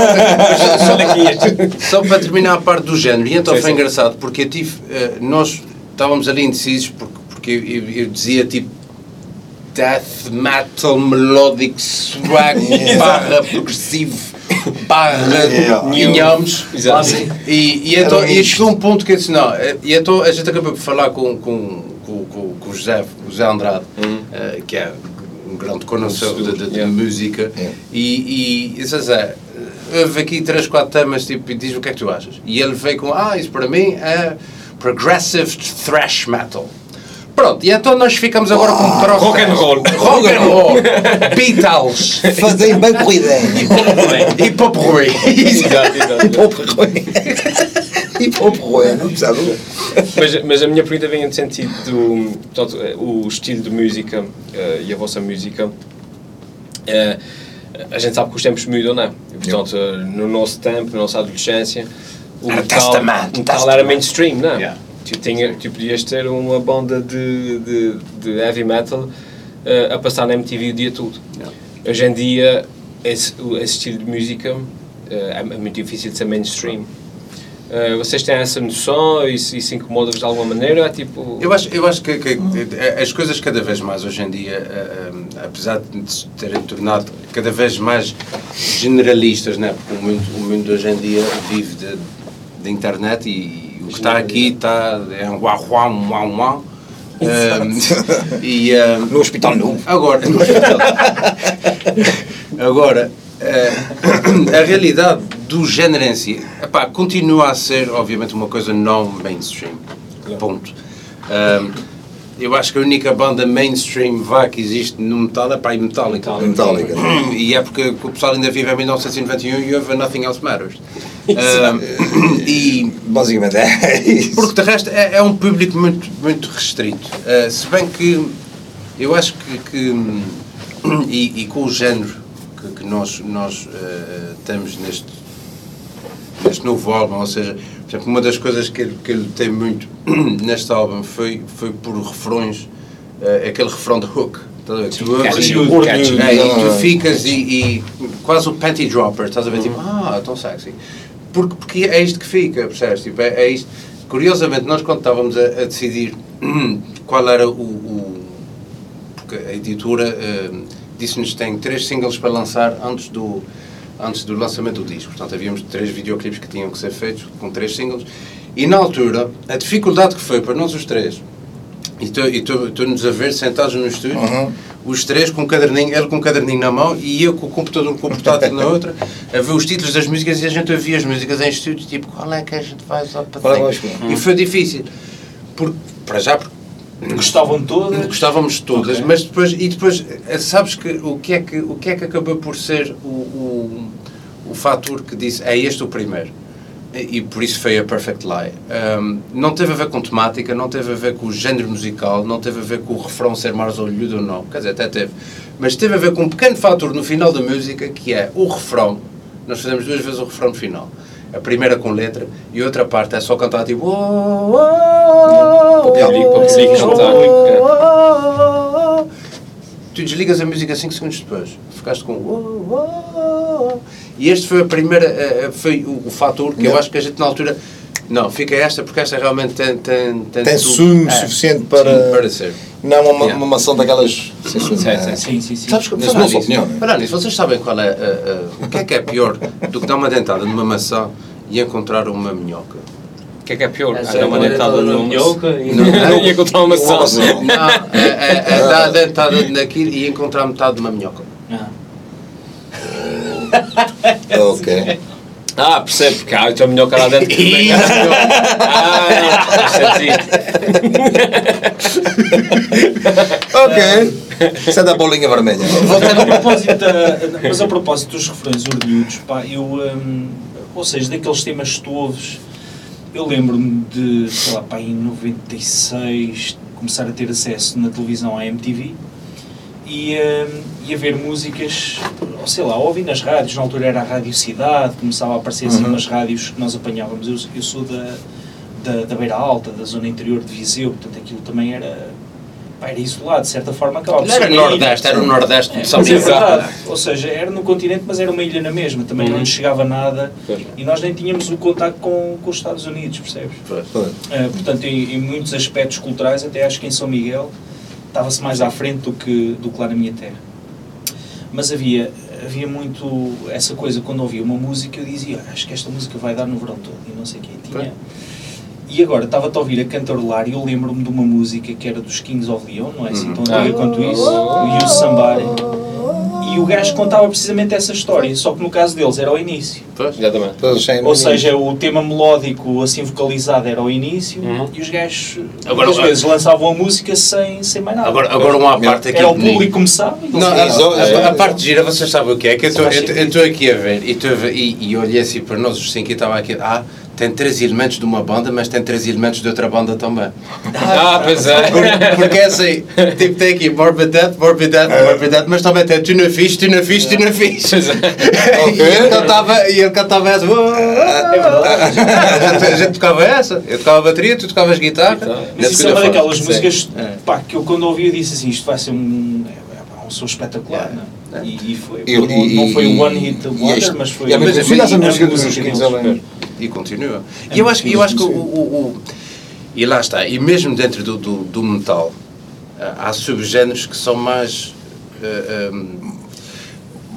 [0.00, 4.72] outra- só, para terminar a parte do género, e então foi engraçado, porque eu tive,
[4.90, 5.62] eh, nós
[5.92, 7.50] estávamos ali indecisos, porque,
[7.96, 8.68] eu dizia tipo
[9.74, 12.60] death metal melodic swag
[12.98, 14.16] barra progressivo
[14.86, 15.18] barra
[15.90, 17.08] nhamos Exato.
[17.46, 20.30] e, e então e chegou um ponto que eu disse não eh, e então a
[20.32, 23.84] gente acabou por falar com, com, com, com, com o José, o José Andrade
[24.32, 24.92] eh, que é
[25.50, 26.92] um grande conhecedor de, de- de Yeah.
[26.92, 27.52] música.
[27.56, 27.74] Yeah.
[27.92, 29.34] e, e disse Zé
[30.02, 32.34] houve aqui três, quatro temas tipo, e diz o que é que tu achas?
[32.44, 34.36] E ele veio com ah isso para mim é
[34.78, 36.68] progressive thrash metal
[37.36, 39.24] Pronto, e então nós ficamos agora com um troço.
[39.26, 39.82] Rock and roll.
[39.98, 40.74] Rock and roll.
[41.36, 42.22] Beatles.
[42.40, 43.42] Fazem bem com a ideia.
[44.38, 45.06] E pop Roy.
[45.26, 46.26] Exato, exato.
[46.26, 47.04] Hip hop ruim.
[48.20, 49.38] Hip hop ruim, não sabe?
[50.16, 52.32] Mas, mas a minha pergunta vem no sentido do
[52.82, 55.70] eh, o estilo de música eh, e a vossa música.
[56.86, 57.18] eh,
[57.90, 59.10] a gente sabe que os tempos mudam, não é?
[59.34, 61.86] E, portanto, eh, no nosso tempo, na nossa adolescência,
[62.40, 63.72] o metal, Testament, o metal Testament.
[63.74, 64.54] era mainstream, não é?
[64.56, 64.78] Yeah.
[65.06, 69.08] Tu, tinha, tu podias ter uma banda de, de, de heavy metal
[69.64, 71.20] eh, a passar na MTV o dia todo.
[71.88, 72.66] Hoje em dia,
[73.04, 74.56] esse, esse estilo de música
[75.08, 76.84] eh, é, muito difícil de ser mainstream.
[77.70, 79.28] Eh, vocês têm essa noção?
[79.28, 80.86] Isso, isso incomoda-vos de alguma maneira?
[80.86, 81.38] É tipo.
[81.40, 82.38] Eu acho, eu acho que, que
[83.00, 85.12] as coisas cada vez mais hoje em dia, eh,
[85.44, 88.12] apesar de se terem tornado cada vez mais
[88.56, 89.72] generalistas, né?
[89.72, 91.96] porque o mundo, o mundo hoje em dia vive de,
[92.62, 96.64] de internet e o que está aqui está, é um uau, uau, uau, uau.
[97.20, 98.72] Eh, e,
[99.10, 99.80] No Hospital Novo.
[99.86, 100.20] Agora,
[102.58, 103.72] agora eh,
[104.60, 109.72] a realidade do género em si epá, continua a ser, obviamente, uma coisa não mainstream.
[110.38, 110.74] Ponto.
[112.38, 115.78] Eu acho que a única banda mainstream vá que existe no metal é para a
[115.78, 116.38] Metallica.
[116.38, 116.94] Metallica.
[117.32, 120.74] E é porque o pessoal ainda vive em 1991 e ouve Nothing Else Matters.
[121.28, 121.80] Ahm,
[122.46, 124.34] e Basicamente é isso.
[124.34, 127.08] porque de resto é, é um público muito, muito restrito.
[127.24, 128.28] Uh, se bem que
[128.98, 130.22] eu acho que, que, hum,
[131.08, 132.14] e, e com o género
[132.60, 135.06] que, que nós, nós uh, temos neste,
[136.44, 137.56] neste novo álbum, ou seja,
[137.88, 139.86] exemplo, uma das coisas que, ele- que ele tem muito
[140.42, 142.68] neste álbum foi, foi por refrões,
[143.22, 144.38] uh, aquele refrão de hook.
[144.60, 144.88] Estás a ver?
[144.90, 146.18] Tu ouves Catchy, e- catchy.
[146.20, 147.84] é, e tu ficas e,
[148.24, 149.60] quase o panty dropper, estás a ver?
[149.60, 150.72] Tipo, ah, tão sexy.
[151.32, 153.02] Porque, porque é isto que fica, percebes?
[153.04, 153.68] Tipo, é, é isto.
[154.08, 156.14] Curiosamente, nós quando estávamos a, a decidir
[157.06, 157.52] qual era o.
[157.52, 158.16] o-
[159.16, 160.50] porque a editora eh,
[160.98, 163.42] disse-nos que tem três singles para lançar antes do,
[164.00, 165.10] antes do lançamento do disco.
[165.10, 168.04] Portanto, havíamos três videoclipes que tinham que ser feitos com três singles.
[168.56, 171.20] E na altura, a dificuldade que foi para nós os três,
[172.00, 174.52] e estou-nos a ver sentados no estúdio, Uhum.
[174.84, 177.50] os três com um caderninho, ele com um caderninho na mão e eu com o
[177.50, 178.94] computador com o portátil na outra,
[179.32, 182.06] a ver os títulos das músicas e a gente ouvia as músicas em estúdio, tipo,
[182.08, 183.74] qual é que a gente vai usar para é pôr?
[184.10, 184.84] E foi difícil.
[186.04, 186.54] Para já, porque
[187.00, 188.06] Gostavam todas.
[188.06, 189.04] Gostávamos todas, Ok.
[189.06, 192.04] mas depois, e depois, eh, sabes que o que é que, o que, é que
[192.04, 193.88] acabou por ser o, o,
[194.50, 196.30] o fator que disse, é este o primeiro?
[196.94, 198.52] E, e por isso foi a Perfect Lie.
[198.98, 202.24] Um, não teve a ver com temática, não teve a ver com o género musical,
[202.24, 204.88] não teve a ver com o refrão ser mais olhudo ou não, quer dizer, até
[204.88, 205.12] teve.
[205.58, 208.46] Mas teve a ver com um pequeno fator no final da música, que é o
[208.48, 208.98] refrão,
[209.46, 210.90] nós fazemos duas vezes o refrão no final.
[211.36, 213.86] A primeira com letra e outra parte é só cantar tipo.
[213.86, 217.12] "Oh, oh, oh, Para poder- cantar.
[219.00, 219.06] oh."
[219.94, 221.58] Tu desligas a música 5 segundos depois.
[221.70, 223.80] Ficaste com.
[224.18, 225.06] E este foi a primeira.
[225.06, 226.78] eh, Foi o, o fator que eu Não.
[226.78, 227.56] acho que a gente na altura.
[228.08, 229.76] Não, fica esta porque esta realmente tem.
[229.78, 230.58] Tem, Tem tudo.
[230.58, 232.54] sumo É, suficiente para- sim, para ser.
[232.86, 233.36] Não uma, Yeah.
[233.36, 234.32] uma maçã daquelas.
[234.44, 234.98] Sim, sim, Sim, é.
[235.16, 235.68] sim, Sim, sim.
[235.68, 236.66] Sabes que, Mas opinião,
[236.98, 239.36] nisso, vocês sabem qual é, eh, eh, o que é que é pior
[239.70, 241.10] do que dar uma dentada numa maçã
[241.50, 242.78] e encontrar uma minhoca?
[243.40, 243.96] O que é que é pior?
[243.96, 247.20] Ah, é dar uma uma dentada numa minhoca e Não, encontrar uma maçã.
[247.20, 247.42] Não.
[247.42, 251.24] Não, é, é, é dar a dentada naquilo e encontrar metade de uma minhoca.
[251.50, 251.66] Ah.
[254.38, 254.98] Ok.
[255.56, 257.72] Ah, percebe, porque há então melhor que lá dentro que também.
[258.60, 259.06] Ah.
[263.54, 263.78] Ok.
[264.68, 265.64] Isso é da bolinha vermelha.
[265.64, 270.28] a propósito da- mas a propósito dos refrões ordenhudos, pá, eu, hum,
[270.74, 272.38] ou seja, daqueles temas que tu ouves,
[273.14, 278.44] eu lembro-me de, sei lá, pá, em 96, começar a ter acesso na televisão à
[278.44, 278.94] MTV
[279.86, 281.98] e, hum, e a ver músicas,
[282.40, 285.66] ou sei lá, ouvi nas rádios, na altura era a Rádio Cidade, começava a aparecer
[285.68, 285.92] assim Uhum.
[285.92, 288.14] nas rádios que nós apanhávamos, eu, eu sou da,
[288.84, 292.08] da, da Beira Alta, da zona interior de Viseu, portanto aquilo também era,
[292.80, 294.56] pá, era isolado, de certa forma acabava Não era ilha.
[294.60, 296.68] Nordeste, era o Nordeste É, de São mas é verdade.
[296.86, 299.04] Ou seja, era no continente, mas era uma ilha na mesma.
[299.04, 300.60] Também não nos chegava nada Pois.
[300.76, 303.56] e nós nem tínhamos o contacto com, com os Estados Unidos, percebes?
[304.30, 307.50] Eh, portanto, em, em muitos aspectos culturais, até acho que em São Miguel
[308.16, 310.36] estava-se mais à frente do que, do que lá na minha terra.
[311.52, 312.10] Mas havia,
[312.44, 316.16] havia muito essa coisa, quando ouvia uma música, eu dizia, "Ah, acho que esta música
[316.18, 317.50] vai dar no verão todo, e não sei o quê.
[317.62, 317.92] Tinha...
[318.88, 322.00] E agora, estava-te a ouvir a cantarolar e eu lembro-me de uma música que era
[322.00, 325.75] dos Kings of Leon, não é assim tão antiga quanto isso, o You Somebody.
[326.56, 329.82] E o gajo contava precisamente essa história, só que no caso deles era ao início.
[329.94, 330.18] Pois.
[330.18, 330.54] Exatamente.
[330.60, 334.68] Todos Ou seja, o tema melódico assim vocalizado era ao início Uhum.
[334.74, 338.08] e os gajos Agora, muitas vezes lançavam a música sem, sem mais nada.
[338.08, 339.18] Agora, agora uma parte aqui.
[339.18, 342.36] era o público começava e Não, eles- a, a- a parte gira, vocês sabem o
[342.38, 342.56] que é?
[342.56, 344.12] Que eu estou- eu estou- aqui a ver e,
[344.52, 346.56] e, e olhei assim para nós os cinco e estava aqui.
[346.60, 346.82] Ah,
[347.16, 350.30] tem três elementos de uma banda, mas tem três elementos de outra banda também.
[350.74, 351.62] Ah, pois é.
[351.70, 352.84] Porque, porque é assim,
[353.16, 356.56] tipo, tem aqui Morbid Death, Morbid Death, Morbid Death, mas também tem Tu não fiz,
[356.56, 357.72] Tu não fiz, Tu não fiz.
[357.72, 360.44] E ele cantava, e ele cantava essa.
[360.44, 361.40] É.
[361.76, 365.18] A gente, a gente tocava essa, eu tocava bateria, tu tocavas guitarra.
[365.56, 367.14] Mas Na isso é uma daquelas músicas É.
[367.24, 370.10] pá, que eu quando ouvi eu disse assim, isto vai ser um, é, é um
[370.10, 370.94] som espetacular, É.
[370.94, 371.06] não é?
[371.44, 372.02] E, e foi.
[372.06, 374.30] E- não, e- não foi um one hit e wonder, este- mas foi.
[374.30, 376.22] e é mas a música dos também.
[376.58, 377.22] E continua.
[377.54, 378.32] E eu acho, eu acho que o, o,
[378.96, 379.02] o-
[379.74, 380.26] E lá está.
[380.26, 382.12] E mesmo dentro do, do, do metal,
[382.98, 384.74] há subgéneros que são mais.
[385.22, 386.16] ah, ah,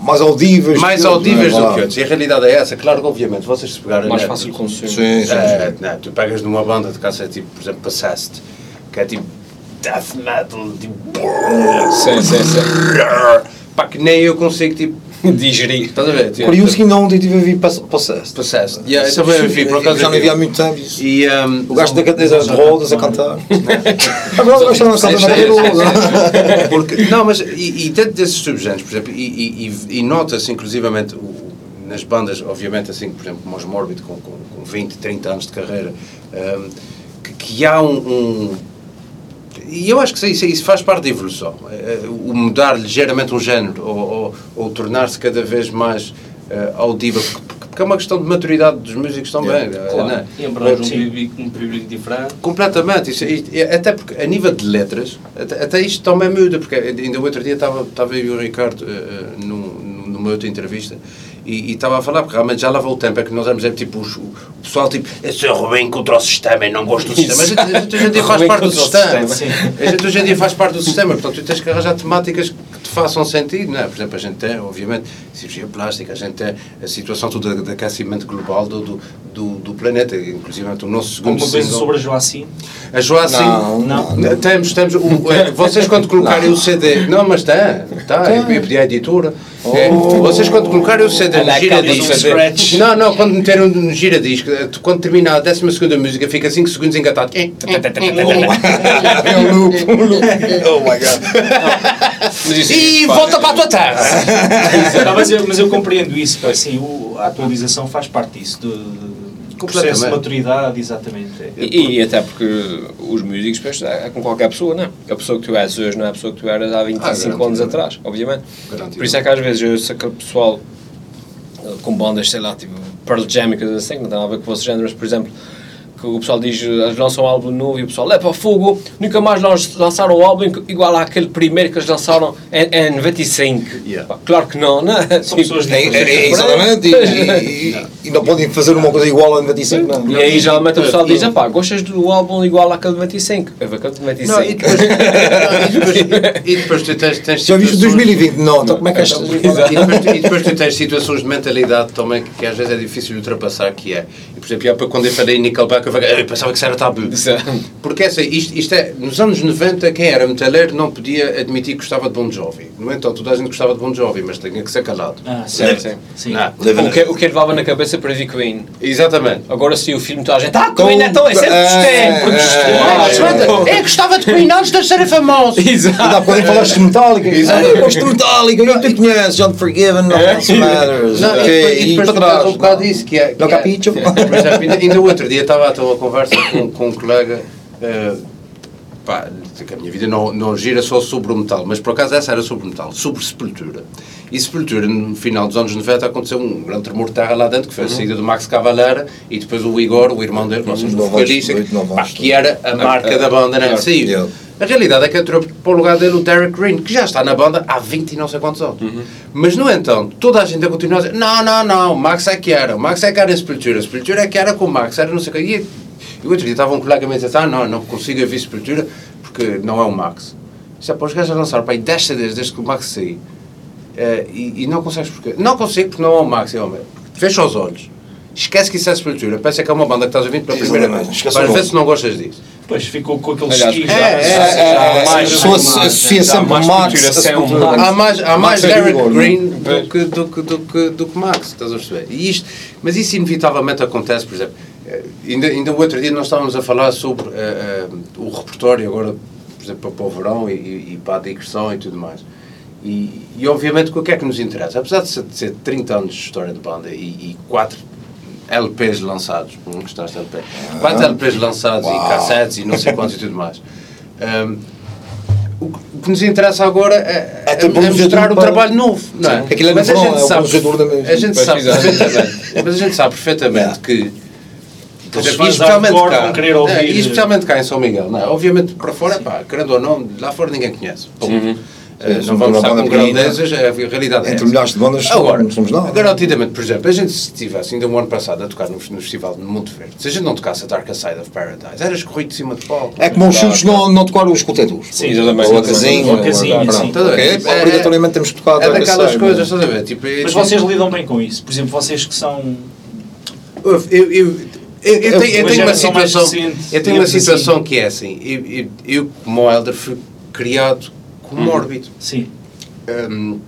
[0.03, 0.79] Mais audíveis.
[0.79, 1.55] mais que outros, audíveis é?
[1.59, 1.97] do que outros.
[1.97, 2.75] E a realidade é essa.
[2.77, 4.09] Claro que, obviamente, vocês se pegarem.
[4.09, 4.89] Mais fácil de consumir.
[4.89, 5.31] Sim, sim.
[5.33, 8.41] eh, não, tu pegas numa banda de caça tipo, por exemplo, Possessed,
[8.91, 9.23] que é tipo
[9.81, 10.93] death metal, tipo.
[11.91, 12.59] Sim, sim, sim.
[13.79, 14.95] Pá, que nem eu consigo, tipo.
[15.31, 15.85] Digerir.
[15.85, 16.31] Estás a ver?
[16.31, 18.33] Tipo, que ainda ontem tive a vir Possessed.
[18.33, 18.81] Possessed.
[18.85, 19.99] Yeah, também vi, por acaso.
[19.99, 20.29] Já não vi.
[20.29, 20.77] há muito tempo.
[20.99, 23.37] E, um, O gajo da cadeiras de rodas a cantar.
[24.37, 27.09] Agora o gajo está a cantar na cadeira de rodas.
[27.09, 31.15] Não, mas e, e dentro desses subgéneros, por exemplo, e, e, e- e nota-se inclusivamente
[31.87, 35.47] nas bandas, obviamente assim, por exemplo, como os Morbid, com, com, com 20, 30 anos
[35.47, 35.93] de carreira,
[37.23, 38.55] que, que há um, um-
[39.69, 41.55] E eu acho que isso, isso faz parte da evolução.
[41.71, 46.13] Eh, O mudar ligeiramente um género ou, ou, ou tornar-se cada vez mais
[46.49, 47.21] eh, audível,
[47.59, 49.51] porque, é uma questão de maturidade dos músicos também.
[49.51, 50.25] eh, não é?
[50.39, 50.53] E um
[51.07, 52.33] público, um público diferente.
[52.41, 53.23] Completamente, isso,
[53.73, 57.43] até porque a nível de letras, até, até isto também muda, porque ainda o outro
[57.43, 58.85] dia estava, estava eu e o Ricardo
[59.37, 60.97] num- numa outra entrevista
[61.49, 63.63] e, e estava a falar, porque realmente já lá o tempo, é que nós éramos
[63.65, 67.09] é, tipo, os- o, pessoal tipo, esse é Rubem contra o sistema e não gosto
[67.09, 69.19] do sistema, mas a gente, hoje em dia faz parte do sistema.
[69.79, 72.53] a gente hoje em dia faz parte do sistema, portanto tu tens que arranjar temáticas
[72.79, 73.83] que te façam sentido, não é?
[73.83, 77.71] Por exemplo, a gente tem, obviamente, cirurgia plástica, a gente tem a situação toda de
[77.71, 78.99] aquecimento global do, do,
[79.33, 82.47] do, do planeta, inclusive o nosso segundo Alguma coisa sobre a Joacim?
[82.91, 83.43] a Joacim.
[83.43, 84.35] Não, não, não.
[84.37, 84.95] Temos, temos.
[84.95, 87.07] O, é, vocês quando colocarem o CD.
[87.07, 87.55] Não, mas tem.
[88.07, 89.33] Tá, eu, eu pedi à editora.
[89.73, 92.77] É, vocês quando colocarem o CD no giradisco.
[92.77, 94.49] Não, não, quando meteram no giradisco,
[94.81, 95.63] quando terminar a 12
[95.97, 97.31] música, fica 5 segundos engatado.
[97.39, 100.25] É um loop, um loop.
[100.65, 101.19] Oh my god.
[102.69, 104.01] E pá, volta para a tua terra!
[105.05, 108.59] Não, mas, eu, mas eu compreendo isso, pá, assim, o- a atualização faz parte disso,
[108.61, 111.31] do, do processo de maturidade, exatamente.
[111.41, 111.51] é.
[111.57, 114.89] E, e até porque os músicos é, é com qualquer pessoa, não é?
[115.09, 117.43] A pessoa que tu és hoje não é a pessoa que tu eras há 25
[117.43, 118.43] Ah, anos atrás, obviamente.
[118.71, 118.95] Garantido.
[118.97, 120.59] Por isso é que às vezes eu sei que o pessoal
[121.65, 122.73] eh, com bandas, sei lá, tipo
[123.05, 124.83] Pearl Jam e coisas assim, que não tem nada a ver com o vosso género,
[124.83, 125.31] mas por exemplo,
[125.99, 128.81] que o pessoal diz, eles lançam um álbum novo e o pessoal, é para fogo,
[128.99, 133.65] nunca mais lan- lançaram um álbum igual àquele primeiro que eles lançaram em, em 95.
[133.87, 134.15] Yeah.
[134.25, 135.07] Claro que não, né?
[135.23, 139.07] São pessoas É, é, é, exatamente, e, e, e- e não podem fazer uma coisa
[139.07, 140.09] igual a 95, não.
[140.09, 143.51] E aí geralmente o pessoal diz, pá, gostas do álbum igual àquele de 95?
[143.59, 144.33] Eu vou aquele de 95.
[144.33, 144.79] Não, e depois,
[146.81, 148.37] e tu tens, tens Já viste situações- 2020?
[148.37, 149.11] Não, então como é que és?
[149.11, 152.73] E depois, tu- e depois tu tens situações de mentalidade também que, que às vezes
[152.73, 155.87] é difícil de ultrapassar, que é, e, por exemplo, pouco quando eu falei em Nickelback,
[155.97, 157.01] eu, pensava que isso era tabu.
[157.01, 161.73] É- Porque essa, isto, isto é, nos anos 90, quem era metaleiro não podia admitir
[161.73, 162.69] que gostava de Bon Jovi.
[162.77, 165.15] No entanto, toda a gente gostava de Bon Jovi, mas tinha que ser calado.
[165.25, 165.65] Ah, sim.
[165.67, 165.95] Sim, sim.
[166.15, 166.33] Sim.
[166.33, 166.49] Não.
[166.87, 168.65] O que, o que levava na cabeça para ver Queen.
[168.81, 169.41] Exatamente.
[169.49, 172.59] Agora se o filme toda a gente, ah, Queen é tão, é sempre É, gostei.
[173.73, 175.59] é, É, gostava de Queen antes de ser famoso.
[175.69, 177.29] E dá bocadinho falaste de Metallica.
[177.53, 181.19] Ah, eu gosto de Metallica, eu te conheces, John Forgiven, não else matters.
[181.19, 182.09] Não, e depois,
[182.45, 183.35] um bocado disso, que é...
[183.37, 183.93] Não é- capicho?
[184.59, 187.41] Ainda, ainda o outro dia estava a ter uma conversa com, com um colega,
[187.81, 188.17] eh,
[189.05, 189.29] pá,
[189.63, 192.31] que a minha vida não, não gira só sobre o metal, mas por acaso essa
[192.31, 193.83] era sobre o metal, sobre Sepultura.
[194.31, 197.69] E Sepultura, no final dos anos 90, aconteceu um grande tremor de terra lá dentro,
[197.69, 200.75] que foi a saída do Max Cavalera e depois o Igor, o irmão dele, Não
[200.75, 203.75] não vais- vocalista, não que era a marca da banda, né?
[203.77, 204.05] Saiu.
[204.07, 204.29] Yeah.
[204.59, 207.23] A realidade é que entrou para o lugar dele o Derek Green, que já está
[207.23, 208.77] na banda há 20 e não sei quantos anos.
[209.33, 212.27] Mas, no entanto, toda a gente a continuar a dizer: não, não, não, o Max
[212.27, 214.53] é que era, o Max é que era a Sepultura, a Sepultura é que era
[214.53, 215.41] com o Max, era não sei o quê.
[215.41, 215.65] E,
[216.21, 218.37] e o outro dia estava um colega a me dizer: ah, não, não consigo ouvir
[218.37, 218.85] Sepultura
[219.39, 220.35] porque não é o Max.
[220.81, 223.17] Já, pô, os gajos a lançar para aí 10 CDs desde que o Max saiu
[223.97, 225.35] eh, e, e não consegues porquê?
[225.37, 226.85] Não consigo porque não é o Max, é o meu.
[227.13, 227.89] Fecha os olhos.
[228.35, 229.37] Esquece que isso é Sepultura.
[229.39, 231.21] Pensa que é uma banda que estás a ouvir pela primeira vez.
[231.23, 232.41] Para o ver se não gostas disso.
[232.61, 233.93] Depois ficou com aquele Aliás, estigma.
[233.93, 237.27] é, é, é, é, mais- a pessoa associa já sempre mais Max.
[237.27, 241.17] Há mais, há mais é Derek Green do que, do, que, do, que, do que
[241.17, 242.07] Max, estás a perceber?
[242.09, 242.45] E isto,
[242.83, 244.53] mas isso inevitavelmente acontece, por exemplo,
[245.27, 247.87] ainda, ainda o outro dia nós estávamos a falar sobre eh, eh,
[248.17, 249.15] o repertório agora,
[249.57, 252.21] por exemplo, para o verão e, e, para a digressão e tudo mais.
[252.83, 254.79] E, e obviamente o que é que nos interessa?
[254.79, 257.77] Apesar de ser, de ser 30 anos de história de banda e, e 4
[258.49, 260.43] LPs lançados, não gostaste de LP,
[260.79, 263.61] 4 LPs lançados e cassetes e não sei quantos e tudo mais.
[264.21, 264.57] Ahm,
[265.59, 265.69] o
[266.01, 269.05] que- nos interessa agora é, É é, mostrar o trabalho novo.
[269.19, 269.39] Não é?
[269.39, 270.47] Aquilo é mas a gente é sabe,
[271.07, 274.11] a gente sabe perfeitamente, mas a gente sabe perfeitamente que
[275.11, 278.09] fãs e especialmente hardcore cá, vão querer ouvir- é, e especialmente cá em São Miguel,
[278.09, 278.25] não é?
[278.27, 281.07] obviamente para fora, pá, querendo ou não, lá fora ninguém conhece.
[282.01, 284.45] Eh, Sim, não vamos estar banda com grandezas, a realidade é Entre essa.
[284.45, 285.91] milhares de bandas, Agora, não somos nada.
[285.91, 289.01] garantidamente, por exemplo, a gente se estivesse ainda o ano passado a tocar no, no
[289.01, 291.93] festival de Monte Verde, se a gente não tocasse a Dark Side of Paradise, era
[291.93, 292.93] escorrido de cima de palco.
[292.97, 294.87] É como os chutes não, não tocaram os cotetos.
[294.91, 295.51] Sim, exatamente.
[295.51, 296.05] Ou a casinha.
[296.13, 296.99] Ou a casinha, Tipo,
[297.49, 299.43] é- Obrigatoriamente temos que tocar a É Dark daquelas Side, coisas, é?
[299.43, 299.83] estás a ver?
[299.83, 301.43] Tipo, Mas vocês lidam bem com isso.
[301.43, 302.55] Por exemplo, vocês que são.
[303.61, 304.35] Eu, eu,
[304.83, 306.31] eu, eu, tenho, eu Uma tenho uma situação,
[306.71, 307.63] eu tenho uma situação assim.
[307.63, 309.97] que é assim, eu, eu, como Elder fui
[310.33, 310.91] criado
[311.23, 311.87] como mórbido.
[311.99, 312.27] Sim.
[312.87, 313.39] Um,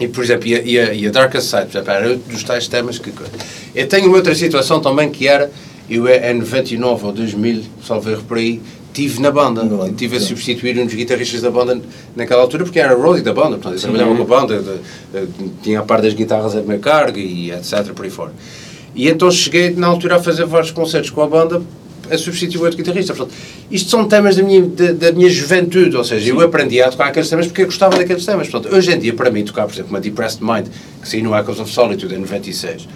[0.00, 2.42] e, por exemplo, e a, e a, e a Darkest Side, por exemplo, era dos
[2.42, 3.12] tais temas que...
[3.74, 5.50] Eu tenho uma outra situação também que era,
[5.88, 10.26] eu é 99 ou 2000, salvo erro por aí, estive na banda, estive a sim.
[10.26, 11.80] substituir um dos guitarristas da banda
[12.16, 15.50] naquela altura, porque era roadie da banda, portanto, eu trabalhava com a banda, de- de-
[15.62, 18.32] tinha a parte das guitarras a meu cargo e etc, por aí fora.
[18.94, 21.62] E então cheguei na altura a fazer vários concertos com a banda
[22.10, 23.14] a substituir outro guitarrista.
[23.14, 23.34] Portanto,
[23.70, 27.06] isto são temas da minha, da, da minha juventude, ou seja, eu aprendi a tocar
[27.06, 28.48] aqueles temas porque eu gostava daqueles temas.
[28.48, 30.66] Portanto, hoje em dia, para mim, tocar, por exemplo, uma Depressed Mind,
[31.00, 32.88] que saiu no Echoes of Solitude em 96,